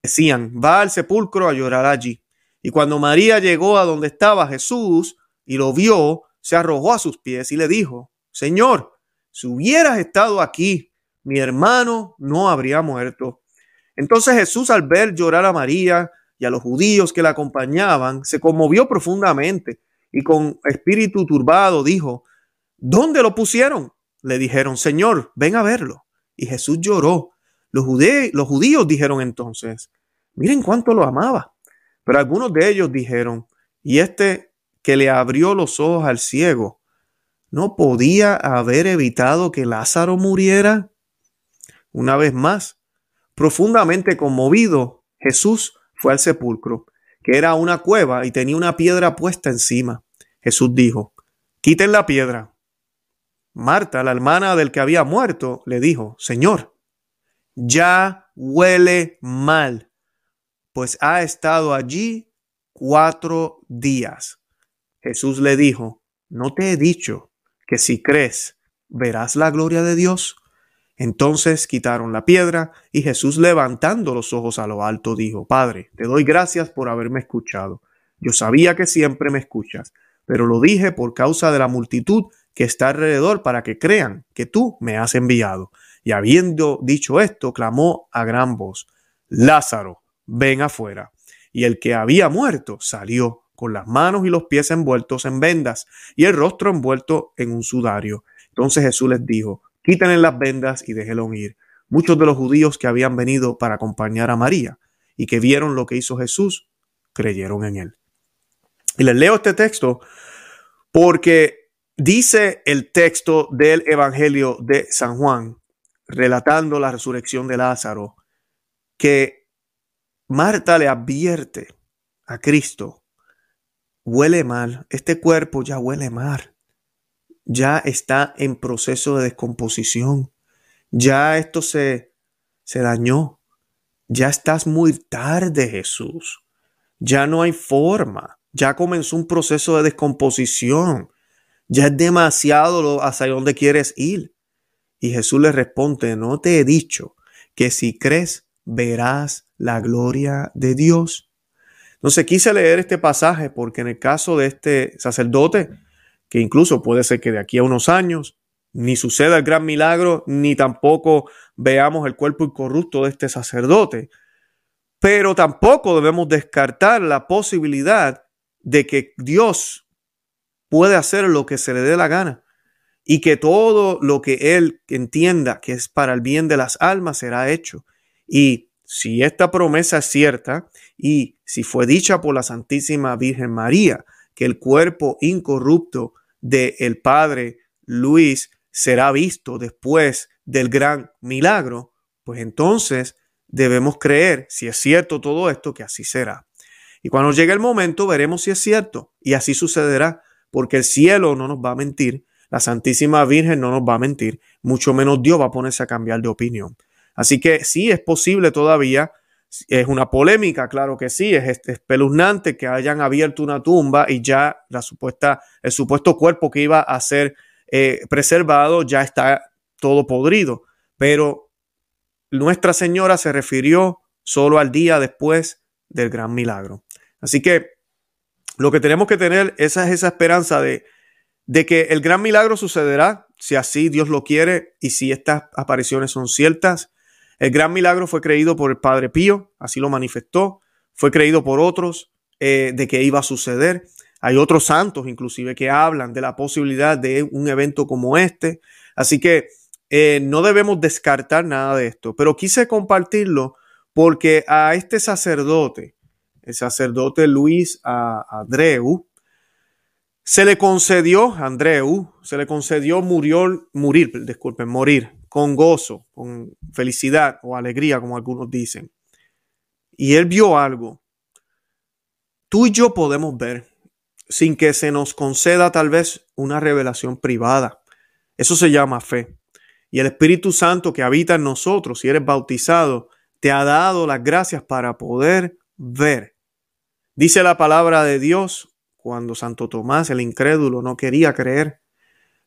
Decían, 0.01 0.53
va 0.63 0.81
al 0.81 0.91
sepulcro 0.91 1.49
a 1.49 1.53
llorar 1.53 1.85
allí. 1.85 2.23
Y 2.61 2.69
cuando 2.69 2.99
María 2.99 3.39
llegó 3.39 3.77
a 3.77 3.85
donde 3.85 4.07
estaba 4.07 4.47
Jesús 4.47 5.17
y 5.45 5.57
lo 5.57 5.73
vio, 5.73 6.23
se 6.41 6.55
arrojó 6.55 6.93
a 6.93 6.99
sus 6.99 7.17
pies 7.17 7.51
y 7.51 7.57
le 7.57 7.67
dijo, 7.67 8.11
Señor, 8.31 8.99
si 9.31 9.47
hubieras 9.47 9.99
estado 9.99 10.41
aquí, 10.41 10.93
mi 11.23 11.39
hermano 11.39 12.15
no 12.17 12.49
habría 12.49 12.81
muerto. 12.81 13.41
Entonces 13.95 14.35
Jesús 14.35 14.69
al 14.69 14.83
ver 14.83 15.13
llorar 15.13 15.45
a 15.45 15.53
María 15.53 16.11
y 16.37 16.45
a 16.45 16.49
los 16.49 16.61
judíos 16.61 17.11
que 17.11 17.21
la 17.21 17.29
acompañaban, 17.29 18.23
se 18.23 18.39
conmovió 18.39 18.87
profundamente 18.87 19.81
y 20.11 20.23
con 20.23 20.59
espíritu 20.63 21.25
turbado 21.25 21.83
dijo, 21.83 22.23
¿dónde 22.79 23.21
lo 23.21 23.35
pusieron? 23.35 23.93
Le 24.21 24.37
dijeron, 24.37 24.77
Señor, 24.77 25.31
ven 25.35 25.55
a 25.55 25.63
verlo. 25.63 26.05
Y 26.35 26.45
Jesús 26.45 26.79
lloró. 26.79 27.31
Los, 27.71 27.85
los 28.33 28.47
judíos 28.47 28.87
dijeron 28.87 29.21
entonces, 29.21 29.91
miren 30.33 30.61
cuánto 30.61 30.93
lo 30.93 31.03
amaba. 31.03 31.53
Pero 32.03 32.19
algunos 32.19 32.51
de 32.53 32.69
ellos 32.69 32.91
dijeron, 32.91 33.45
y 33.83 33.99
este 33.99 34.53
que 34.81 34.97
le 34.97 35.09
abrió 35.09 35.53
los 35.53 35.79
ojos 35.79 36.05
al 36.05 36.19
ciego, 36.19 36.81
¿no 37.51 37.75
podía 37.75 38.35
haber 38.35 38.87
evitado 38.87 39.51
que 39.51 39.65
Lázaro 39.65 40.17
muriera? 40.17 40.91
Una 41.91 42.17
vez 42.17 42.33
más, 42.33 42.79
profundamente 43.35 44.17
conmovido, 44.17 45.03
Jesús 45.19 45.73
fue 45.95 46.13
al 46.13 46.19
sepulcro, 46.19 46.85
que 47.23 47.37
era 47.37 47.53
una 47.55 47.79
cueva 47.79 48.25
y 48.25 48.31
tenía 48.31 48.55
una 48.55 48.77
piedra 48.77 49.15
puesta 49.15 49.49
encima. 49.49 50.03
Jesús 50.41 50.73
dijo, 50.73 51.13
quiten 51.61 51.91
la 51.91 52.05
piedra. 52.05 52.55
Marta, 53.53 54.03
la 54.03 54.11
hermana 54.11 54.55
del 54.55 54.71
que 54.71 54.79
había 54.79 55.03
muerto, 55.03 55.63
le 55.65 55.79
dijo, 55.79 56.15
Señor, 56.19 56.75
ya 57.55 58.31
huele 58.35 59.17
mal, 59.21 59.91
pues 60.73 60.97
ha 61.01 61.23
estado 61.23 61.73
allí 61.73 62.31
cuatro 62.73 63.61
días. 63.67 64.39
Jesús 65.01 65.39
le 65.39 65.57
dijo, 65.57 66.03
¿no 66.29 66.53
te 66.53 66.71
he 66.71 66.77
dicho 66.77 67.31
que 67.67 67.77
si 67.77 68.01
crees 68.01 68.57
verás 68.87 69.35
la 69.35 69.51
gloria 69.51 69.83
de 69.83 69.95
Dios? 69.95 70.35
Entonces 70.95 71.67
quitaron 71.67 72.11
la 72.11 72.25
piedra 72.25 72.73
y 72.91 73.01
Jesús 73.01 73.37
levantando 73.37 74.13
los 74.13 74.33
ojos 74.33 74.59
a 74.59 74.67
lo 74.67 74.83
alto 74.83 75.15
dijo, 75.15 75.47
Padre, 75.47 75.91
te 75.95 76.03
doy 76.03 76.23
gracias 76.25 76.69
por 76.69 76.89
haberme 76.89 77.21
escuchado. 77.21 77.81
Yo 78.19 78.33
sabía 78.33 78.75
que 78.75 78.85
siempre 78.85 79.29
me 79.31 79.39
escuchas, 79.39 79.93
pero 80.25 80.45
lo 80.45 80.59
dije 80.59 80.91
por 80.91 81.13
causa 81.13 81.51
de 81.51 81.59
la 81.59 81.69
multitud 81.69 82.25
que 82.53 82.63
está 82.63 82.89
alrededor 82.89 83.41
para 83.43 83.63
que 83.63 83.79
crean 83.79 84.25
que 84.33 84.45
tú 84.45 84.77
me 84.81 84.97
has 84.97 85.15
enviado. 85.15 85.71
Y 86.03 86.11
habiendo 86.11 86.79
dicho 86.81 87.21
esto, 87.21 87.53
clamó 87.53 88.07
a 88.11 88.25
gran 88.25 88.57
voz, 88.57 88.87
Lázaro, 89.27 90.01
ven 90.25 90.61
afuera. 90.61 91.11
Y 91.51 91.63
el 91.63 91.79
que 91.79 91.93
había 91.93 92.29
muerto 92.29 92.77
salió 92.79 93.43
con 93.55 93.73
las 93.73 93.87
manos 93.87 94.25
y 94.25 94.29
los 94.29 94.45
pies 94.45 94.71
envueltos 94.71 95.25
en 95.25 95.39
vendas 95.39 95.85
y 96.15 96.25
el 96.25 96.33
rostro 96.33 96.69
envuelto 96.69 97.33
en 97.37 97.51
un 97.51 97.63
sudario. 97.63 98.23
Entonces 98.49 98.83
Jesús 98.83 99.09
les 99.09 99.25
dijo, 99.25 99.63
quítenle 99.83 100.17
las 100.17 100.37
vendas 100.37 100.87
y 100.87 100.93
déjenlo 100.93 101.33
ir. 101.33 101.57
Muchos 101.89 102.17
de 102.17 102.25
los 102.25 102.37
judíos 102.37 102.77
que 102.77 102.87
habían 102.87 103.15
venido 103.15 103.57
para 103.57 103.75
acompañar 103.75 104.29
a 104.29 104.35
María 104.35 104.79
y 105.17 105.25
que 105.25 105.39
vieron 105.39 105.75
lo 105.75 105.85
que 105.85 105.97
hizo 105.97 106.17
Jesús, 106.17 106.69
creyeron 107.13 107.65
en 107.65 107.75
él. 107.75 107.95
Y 108.97 109.03
les 109.03 109.15
leo 109.15 109.35
este 109.35 109.53
texto 109.53 109.99
porque 110.91 111.68
dice 111.99 112.63
el 112.65 112.91
texto 112.91 113.47
del 113.51 113.83
Evangelio 113.85 114.57
de 114.61 114.87
San 114.89 115.17
Juan, 115.17 115.57
relatando 116.07 116.79
la 116.79 116.91
resurrección 116.91 117.47
de 117.47 117.57
Lázaro, 117.57 118.15
que 118.97 119.47
Marta 120.27 120.77
le 120.77 120.87
advierte 120.87 121.75
a 122.25 122.39
Cristo, 122.39 123.03
huele 124.03 124.43
mal, 124.43 124.87
este 124.89 125.19
cuerpo 125.19 125.63
ya 125.63 125.77
huele 125.77 126.09
mal 126.09 126.55
ya 127.51 127.79
está 127.79 128.35
en 128.37 128.55
proceso 128.55 129.17
de 129.17 129.23
descomposición. 129.23 130.31
Ya 130.91 131.39
esto 131.39 131.63
se, 131.63 132.13
se 132.63 132.79
dañó. 132.79 133.41
Ya 134.07 134.29
estás 134.29 134.67
muy 134.67 134.93
tarde, 134.93 135.67
Jesús. 135.67 136.43
Ya 136.99 137.25
no 137.25 137.41
hay 137.41 137.51
forma. 137.51 138.39
Ya 138.51 138.75
comenzó 138.75 139.15
un 139.15 139.27
proceso 139.27 139.77
de 139.77 139.83
descomposición. 139.83 141.09
Ya 141.69 141.85
es 141.85 141.97
demasiado 141.97 143.01
hacia 143.03 143.27
donde 143.27 143.55
quieres 143.55 143.93
ir. 143.95 144.35
Y 144.99 145.11
Jesús 145.11 145.39
le 145.39 145.51
responde, 145.51 146.17
no 146.17 146.41
te 146.41 146.59
he 146.59 146.65
dicho 146.65 147.15
que 147.55 147.71
si 147.71 147.97
crees 147.97 148.47
verás 148.65 149.47
la 149.57 149.79
gloria 149.79 150.51
de 150.55 150.75
Dios. 150.75 151.31
Entonces 151.95 152.25
quise 152.25 152.53
leer 152.53 152.79
este 152.79 152.97
pasaje 152.97 153.49
porque 153.49 153.81
en 153.81 153.87
el 153.87 153.99
caso 153.99 154.37
de 154.37 154.47
este 154.47 154.99
sacerdote, 154.99 155.69
que 156.27 156.39
incluso 156.39 156.81
puede 156.81 157.03
ser 157.03 157.19
que 157.19 157.31
de 157.31 157.39
aquí 157.39 157.57
a 157.57 157.63
unos 157.63 157.89
años 157.89 158.37
ni 158.71 158.95
suceda 158.95 159.37
el 159.37 159.43
gran 159.43 159.65
milagro, 159.65 160.23
ni 160.27 160.55
tampoco 160.55 161.29
veamos 161.55 162.05
el 162.07 162.15
cuerpo 162.15 162.45
incorrupto 162.45 163.03
de 163.03 163.09
este 163.09 163.29
sacerdote. 163.29 164.09
Pero 164.99 165.33
tampoco 165.35 165.95
debemos 165.95 166.27
descartar 166.27 167.01
la 167.01 167.27
posibilidad 167.27 168.23
de 168.59 168.85
que 168.85 169.13
Dios 169.17 169.88
puede 170.69 170.95
hacer 170.95 171.25
lo 171.25 171.45
que 171.45 171.57
se 171.57 171.73
le 171.73 171.81
dé 171.81 171.97
la 171.97 172.07
gana 172.07 172.43
y 173.03 173.21
que 173.21 173.37
todo 173.37 173.99
lo 174.01 174.21
que 174.21 174.55
Él 174.55 174.81
entienda 174.87 175.61
que 175.61 175.73
es 175.73 175.89
para 175.89 176.13
el 176.13 176.21
bien 176.21 176.47
de 176.47 176.57
las 176.57 176.77
almas 176.79 177.17
será 177.17 177.49
hecho. 177.49 177.85
Y 178.27 178.69
si 178.85 179.23
esta 179.23 179.51
promesa 179.51 179.97
es 179.97 180.05
cierta 180.05 180.69
y 180.97 181.39
si 181.43 181.63
fue 181.63 181.85
dicha 181.85 182.21
por 182.21 182.35
la 182.35 182.43
Santísima 182.43 183.15
Virgen 183.15 183.51
María, 183.51 184.05
que 184.35 184.45
el 184.45 184.59
cuerpo 184.59 185.17
incorrupto 185.21 186.13
del 186.39 186.75
el 186.79 187.01
padre 187.01 187.57
Luis 187.85 188.51
será 188.71 189.11
visto 189.11 189.57
después 189.57 190.29
del 190.45 190.69
gran 190.69 191.11
milagro, 191.21 191.93
pues 192.23 192.39
entonces 192.41 193.15
debemos 193.47 193.97
creer, 193.97 194.45
si 194.49 194.67
es 194.67 194.77
cierto 194.77 195.19
todo 195.19 195.49
esto, 195.49 195.73
que 195.73 195.83
así 195.83 196.03
será. 196.03 196.47
Y 197.01 197.09
cuando 197.09 197.31
llegue 197.31 197.53
el 197.53 197.59
momento, 197.59 198.07
veremos 198.07 198.43
si 198.43 198.51
es 198.51 198.59
cierto. 198.59 199.13
Y 199.21 199.33
así 199.33 199.53
sucederá, 199.53 200.21
porque 200.51 200.77
el 200.77 200.83
cielo 200.83 201.35
no 201.35 201.47
nos 201.47 201.57
va 201.57 201.71
a 201.71 201.75
mentir, 201.75 202.25
la 202.49 202.59
Santísima 202.59 203.23
Virgen 203.25 203.59
no 203.59 203.71
nos 203.71 203.81
va 203.81 203.95
a 203.95 203.99
mentir, 203.99 204.39
mucho 204.61 204.93
menos 204.93 205.21
Dios 205.21 205.39
va 205.39 205.45
a 205.45 205.51
ponerse 205.51 205.83
a 205.83 205.87
cambiar 205.87 206.21
de 206.21 206.29
opinión. 206.29 206.75
Así 207.15 207.39
que 207.39 207.63
sí 207.63 207.91
es 207.91 207.99
posible 207.99 208.51
todavía, 208.51 209.11
es 209.67 209.87
una 209.87 210.09
polémica, 210.09 210.67
claro 210.67 210.95
que 210.97 211.09
sí, 211.09 211.33
es 211.33 211.59
espeluznante 211.65 212.55
que 212.55 212.67
hayan 212.67 213.01
abierto 213.01 213.43
una 213.43 213.61
tumba 213.61 214.05
y 214.07 214.21
ya 214.21 214.57
la 214.69 214.81
supuesta, 214.81 215.41
el 215.61 215.71
supuesto 215.71 216.17
cuerpo 216.17 216.51
que 216.51 216.61
iba 216.61 216.81
a 216.81 216.99
ser 216.99 217.35
eh, 217.71 218.01
preservado 218.09 218.83
ya 218.83 219.01
está 219.01 219.51
todo 219.79 220.05
podrido. 220.05 220.63
Pero 220.97 221.49
Nuestra 222.31 222.73
Señora 222.73 223.17
se 223.17 223.31
refirió 223.31 224.01
solo 224.23 224.59
al 224.59 224.71
día 224.71 224.99
después 224.99 225.63
del 225.89 226.09
gran 226.09 226.33
milagro. 226.33 226.83
Así 227.19 227.41
que 227.41 227.78
lo 228.59 228.71
que 228.71 228.79
tenemos 228.81 229.07
que 229.07 229.17
tener 229.17 229.55
esa 229.57 229.87
es 229.87 229.93
esa 229.95 230.07
esperanza 230.07 230.61
de, 230.61 230.85
de 231.45 231.65
que 231.65 231.87
el 231.89 232.01
gran 232.01 232.21
milagro 232.21 232.57
sucederá 232.57 233.25
si 233.37 233.55
así 233.55 233.87
Dios 233.87 234.09
lo 234.09 234.23
quiere 234.23 234.75
y 234.81 234.89
si 234.89 235.11
estas 235.11 235.43
apariciones 235.55 236.11
son 236.11 236.27
ciertas. 236.27 236.91
El 237.39 237.51
gran 237.51 237.71
milagro 237.71 238.05
fue 238.05 238.19
creído 238.19 238.57
por 238.57 238.69
el 238.69 238.77
Padre 238.77 239.09
Pío, 239.09 239.53
así 239.59 239.79
lo 239.79 239.89
manifestó, 239.89 240.59
fue 240.93 241.09
creído 241.09 241.41
por 241.41 241.61
otros 241.61 242.11
eh, 242.41 242.73
de 242.75 242.87
que 242.89 243.01
iba 243.01 243.19
a 243.19 243.23
suceder. 243.23 243.85
Hay 244.19 244.35
otros 244.35 244.65
santos 244.65 245.07
inclusive 245.07 245.55
que 245.55 245.69
hablan 245.69 246.11
de 246.11 246.19
la 246.19 246.35
posibilidad 246.35 246.97
de 246.97 247.23
un 247.23 247.47
evento 247.47 247.87
como 247.87 248.17
este. 248.17 248.59
Así 248.93 249.21
que 249.21 249.47
eh, 249.89 250.19
no 250.21 250.41
debemos 250.41 250.81
descartar 250.81 251.45
nada 251.45 251.77
de 251.77 251.87
esto, 251.87 252.13
pero 252.13 252.35
quise 252.35 252.67
compartirlo 252.67 253.55
porque 253.93 254.43
a 254.49 254.75
este 254.75 254.99
sacerdote, 254.99 255.95
el 256.49 256.55
sacerdote 256.55 257.27
Luis 257.27 257.79
Andreu, 257.83 259.07
se 260.23 260.45
le 260.45 260.57
concedió, 260.57 261.33
Andreu, 261.33 262.13
se 262.21 262.37
le 262.37 262.45
concedió 262.45 263.01
murió, 263.01 263.67
morir, 263.73 264.11
disculpen, 264.25 264.67
morir 264.67 265.11
con 265.27 265.55
gozo, 265.55 266.07
con 266.11 266.55
felicidad 266.73 267.39
o 267.43 267.55
alegría, 267.55 267.99
como 267.99 268.17
algunos 268.17 268.49
dicen. 268.49 268.91
Y 269.95 270.15
él 270.15 270.25
vio 270.25 270.57
algo. 270.57 271.01
Tú 272.49 272.65
y 272.65 272.71
yo 272.71 272.93
podemos 272.93 273.37
ver 273.37 273.67
sin 274.27 274.55
que 274.55 274.73
se 274.73 274.91
nos 274.91 275.13
conceda 275.13 275.71
tal 275.71 275.89
vez 275.89 276.25
una 276.35 276.59
revelación 276.59 277.17
privada. 277.17 277.81
Eso 278.37 278.55
se 278.55 278.71
llama 278.71 279.01
fe. 279.01 279.37
Y 279.91 279.99
el 279.99 280.07
Espíritu 280.07 280.51
Santo 280.51 280.93
que 280.93 281.03
habita 281.03 281.35
en 281.35 281.43
nosotros, 281.43 281.99
si 281.99 282.07
eres 282.07 282.23
bautizado, 282.23 283.09
te 283.39 283.51
ha 283.51 283.63
dado 283.63 284.05
las 284.05 284.23
gracias 284.23 284.63
para 284.63 284.97
poder 284.97 285.57
ver. 285.77 286.38
Dice 287.19 287.43
la 287.43 287.57
palabra 287.57 288.05
de 288.05 288.17
Dios 288.17 288.73
cuando 288.95 289.35
Santo 289.35 289.67
Tomás, 289.67 290.09
el 290.09 290.21
incrédulo, 290.21 290.81
no 290.81 290.95
quería 290.95 291.33
creer. 291.33 291.81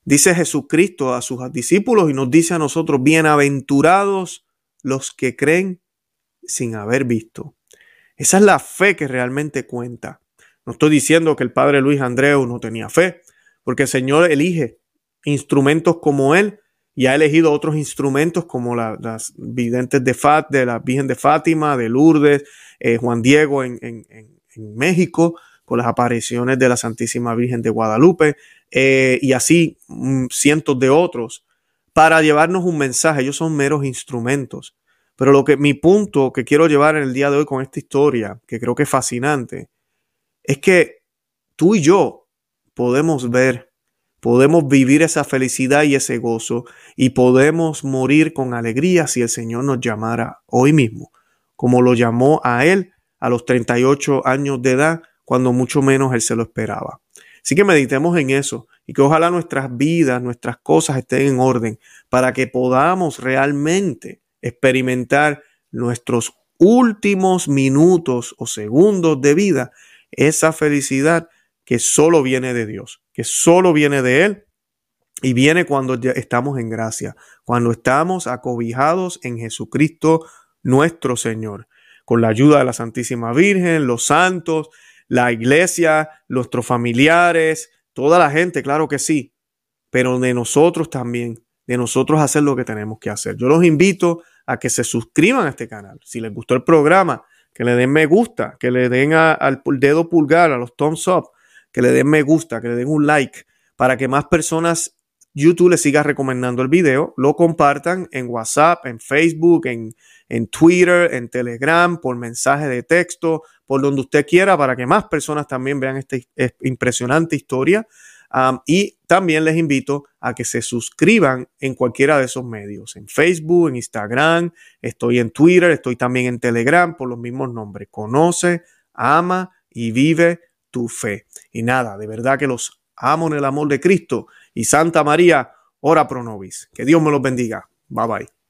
Dice 0.06 0.34
Jesucristo 0.34 1.12
a 1.12 1.20
sus 1.20 1.40
discípulos 1.52 2.10
y 2.10 2.14
nos 2.14 2.30
dice 2.30 2.54
a 2.54 2.58
nosotros, 2.58 3.02
bienaventurados 3.02 4.46
los 4.82 5.12
que 5.12 5.36
creen 5.36 5.82
sin 6.42 6.74
haber 6.74 7.04
visto. 7.04 7.54
Esa 8.16 8.38
es 8.38 8.44
la 8.44 8.58
fe 8.58 8.96
que 8.96 9.06
realmente 9.06 9.66
cuenta. 9.66 10.22
No 10.64 10.72
estoy 10.72 10.88
diciendo 10.88 11.36
que 11.36 11.44
el 11.44 11.52
padre 11.52 11.82
Luis 11.82 12.00
Andreu 12.00 12.46
no 12.46 12.58
tenía 12.58 12.88
fe, 12.88 13.20
porque 13.64 13.82
el 13.82 13.90
Señor 13.90 14.32
elige 14.32 14.78
instrumentos 15.26 15.98
como 16.00 16.34
él 16.34 16.60
y 16.94 17.08
ha 17.08 17.14
elegido 17.14 17.52
otros 17.52 17.76
instrumentos 17.76 18.46
como 18.46 18.74
las 18.74 19.34
videntes 19.36 20.02
de 20.02 20.14
Fat, 20.14 20.48
de 20.48 20.64
la 20.64 20.78
Virgen 20.78 21.08
de 21.08 21.14
Fátima, 21.14 21.76
de 21.76 21.90
Lourdes, 21.90 22.44
eh, 22.80 22.96
Juan 22.96 23.20
Diego 23.20 23.64
en, 23.64 24.06
México, 24.56 25.38
con 25.64 25.78
las 25.78 25.86
apariciones 25.86 26.58
de 26.58 26.68
la 26.68 26.76
Santísima 26.76 27.34
Virgen 27.34 27.62
de 27.62 27.70
Guadalupe, 27.70 28.36
eh, 28.70 29.18
y 29.22 29.32
así 29.32 29.78
mm, 29.88 30.26
cientos 30.30 30.78
de 30.78 30.90
otros, 30.90 31.44
para 31.92 32.22
llevarnos 32.22 32.64
un 32.64 32.78
mensaje. 32.78 33.22
Ellos 33.22 33.36
son 33.36 33.56
meros 33.56 33.84
instrumentos. 33.84 34.76
Pero 35.16 35.32
lo 35.32 35.44
que 35.44 35.56
mi 35.56 35.74
punto 35.74 36.32
que 36.32 36.44
quiero 36.44 36.66
llevar 36.66 36.96
en 36.96 37.04
el 37.04 37.12
día 37.12 37.30
de 37.30 37.38
hoy 37.38 37.44
con 37.44 37.62
esta 37.62 37.78
historia, 37.78 38.40
que 38.46 38.58
creo 38.58 38.74
que 38.74 38.84
es 38.84 38.88
fascinante, 38.88 39.68
es 40.42 40.58
que 40.58 41.02
tú 41.56 41.74
y 41.74 41.80
yo 41.80 42.26
podemos 42.74 43.30
ver 43.30 43.72
podemos 44.22 44.68
vivir 44.68 45.02
esa 45.02 45.24
felicidad 45.24 45.82
y 45.82 45.96
ese 45.96 46.18
gozo 46.18 46.64
y 46.94 47.10
podemos 47.10 47.82
morir 47.82 48.32
con 48.32 48.54
alegría 48.54 49.08
si 49.08 49.20
el 49.20 49.28
Señor 49.28 49.64
nos 49.64 49.80
llamara 49.80 50.42
hoy 50.46 50.72
mismo, 50.72 51.10
como 51.56 51.82
lo 51.82 51.94
llamó 51.94 52.40
a 52.44 52.64
Él 52.64 52.91
a 53.22 53.30
los 53.30 53.44
38 53.44 54.26
años 54.26 54.60
de 54.60 54.72
edad, 54.72 55.02
cuando 55.24 55.52
mucho 55.52 55.80
menos 55.80 56.12
Él 56.12 56.20
se 56.20 56.36
lo 56.36 56.42
esperaba. 56.42 57.00
Así 57.42 57.54
que 57.54 57.64
meditemos 57.64 58.18
en 58.18 58.30
eso 58.30 58.68
y 58.86 58.92
que 58.92 59.02
ojalá 59.02 59.30
nuestras 59.30 59.74
vidas, 59.76 60.22
nuestras 60.22 60.58
cosas 60.58 60.98
estén 60.98 61.22
en 61.22 61.40
orden 61.40 61.78
para 62.08 62.32
que 62.32 62.46
podamos 62.46 63.18
realmente 63.18 64.20
experimentar 64.40 65.42
nuestros 65.70 66.34
últimos 66.58 67.48
minutos 67.48 68.34
o 68.38 68.46
segundos 68.46 69.20
de 69.20 69.34
vida, 69.34 69.72
esa 70.10 70.52
felicidad 70.52 71.28
que 71.64 71.78
solo 71.78 72.22
viene 72.22 72.52
de 72.52 72.66
Dios 72.66 73.02
que 73.12 73.24
solo 73.24 73.72
viene 73.72 74.02
de 74.02 74.24
Él 74.24 74.44
y 75.20 75.34
viene 75.34 75.64
cuando 75.64 75.94
estamos 75.94 76.58
en 76.58 76.68
gracia, 76.68 77.14
cuando 77.44 77.70
estamos 77.70 78.26
acobijados 78.26 79.20
en 79.22 79.38
Jesucristo 79.38 80.26
nuestro 80.62 81.16
Señor, 81.16 81.68
con 82.04 82.20
la 82.20 82.28
ayuda 82.28 82.58
de 82.58 82.64
la 82.64 82.72
Santísima 82.72 83.32
Virgen, 83.32 83.86
los 83.86 84.06
santos, 84.06 84.68
la 85.08 85.32
iglesia, 85.32 86.10
nuestros 86.28 86.66
familiares, 86.66 87.70
toda 87.92 88.18
la 88.18 88.30
gente, 88.30 88.62
claro 88.62 88.88
que 88.88 88.98
sí, 88.98 89.34
pero 89.90 90.18
de 90.18 90.34
nosotros 90.34 90.90
también, 90.90 91.44
de 91.66 91.76
nosotros 91.76 92.20
hacer 92.20 92.42
lo 92.42 92.56
que 92.56 92.64
tenemos 92.64 92.98
que 92.98 93.10
hacer. 93.10 93.36
Yo 93.36 93.48
los 93.48 93.64
invito 93.64 94.22
a 94.46 94.58
que 94.58 94.70
se 94.70 94.84
suscriban 94.84 95.46
a 95.46 95.50
este 95.50 95.68
canal. 95.68 95.98
Si 96.02 96.20
les 96.20 96.32
gustó 96.32 96.54
el 96.54 96.64
programa, 96.64 97.22
que 97.52 97.64
le 97.64 97.74
den 97.74 97.90
me 97.90 98.06
gusta, 98.06 98.56
que 98.58 98.70
le 98.70 98.88
den 98.88 99.12
al 99.12 99.62
dedo 99.78 100.08
pulgar, 100.08 100.52
a 100.52 100.56
los 100.56 100.74
thumbs 100.76 101.06
up, 101.08 101.28
que 101.70 101.82
le 101.82 101.92
den 101.92 102.08
me 102.08 102.22
gusta, 102.22 102.60
que 102.60 102.68
le 102.68 102.76
den 102.76 102.88
un 102.88 103.06
like 103.06 103.44
para 103.76 103.96
que 103.96 104.08
más 104.08 104.26
personas 104.26 104.96
YouTube 105.34 105.70
les 105.70 105.80
siga 105.80 106.02
recomendando 106.02 106.62
el 106.62 106.68
video, 106.68 107.14
lo 107.16 107.34
compartan 107.34 108.08
en 108.12 108.28
WhatsApp, 108.28 108.84
en 108.86 109.00
Facebook, 109.00 109.66
en, 109.66 109.94
en 110.32 110.46
Twitter, 110.46 111.12
en 111.12 111.28
Telegram, 111.28 112.00
por 112.00 112.16
mensaje 112.16 112.66
de 112.66 112.82
texto, 112.82 113.42
por 113.66 113.82
donde 113.82 114.00
usted 114.00 114.26
quiera, 114.26 114.56
para 114.56 114.74
que 114.74 114.86
más 114.86 115.04
personas 115.04 115.46
también 115.46 115.78
vean 115.78 115.98
esta 115.98 116.16
impresionante 116.62 117.36
historia. 117.36 117.86
y 118.64 118.96
también 119.06 119.44
les 119.44 119.58
invito 119.58 120.04
a 120.20 120.34
que 120.34 120.46
se 120.46 120.62
suscriban 120.62 121.46
en 121.60 121.74
cualquiera 121.74 122.16
de 122.16 122.24
esos 122.24 122.46
medios, 122.46 122.96
en 122.96 123.08
Facebook, 123.08 123.68
en 123.68 123.76
Instagram, 123.76 124.52
estoy 124.80 125.18
en 125.18 125.32
Twitter, 125.32 125.70
estoy 125.70 125.96
también 125.96 126.24
en 126.24 126.40
Telegram 126.40 126.96
por 126.96 127.10
los 127.10 127.18
mismos 127.18 127.52
nombres. 127.52 127.88
Conoce, 127.90 128.62
ama 128.94 129.50
y 129.68 129.92
vive 129.92 130.40
tu 130.70 130.88
fe. 130.88 131.26
Y 131.50 131.62
nada, 131.62 131.98
de 131.98 132.06
verdad 132.06 132.38
que 132.38 132.46
los 132.46 132.80
amo 132.96 133.26
en 133.26 133.34
el 133.34 133.44
amor 133.44 133.68
de 133.68 133.80
Cristo. 133.80 134.28
Y 134.54 134.64
Santa 134.64 135.04
María, 135.04 135.52
ora 135.80 136.08
pro 136.08 136.22
nobis. 136.22 136.70
Que 136.72 136.86
Dios 136.86 137.02
me 137.02 137.10
los 137.10 137.20
bendiga. 137.20 137.68
Bye 137.88 138.06
bye. 138.06 138.41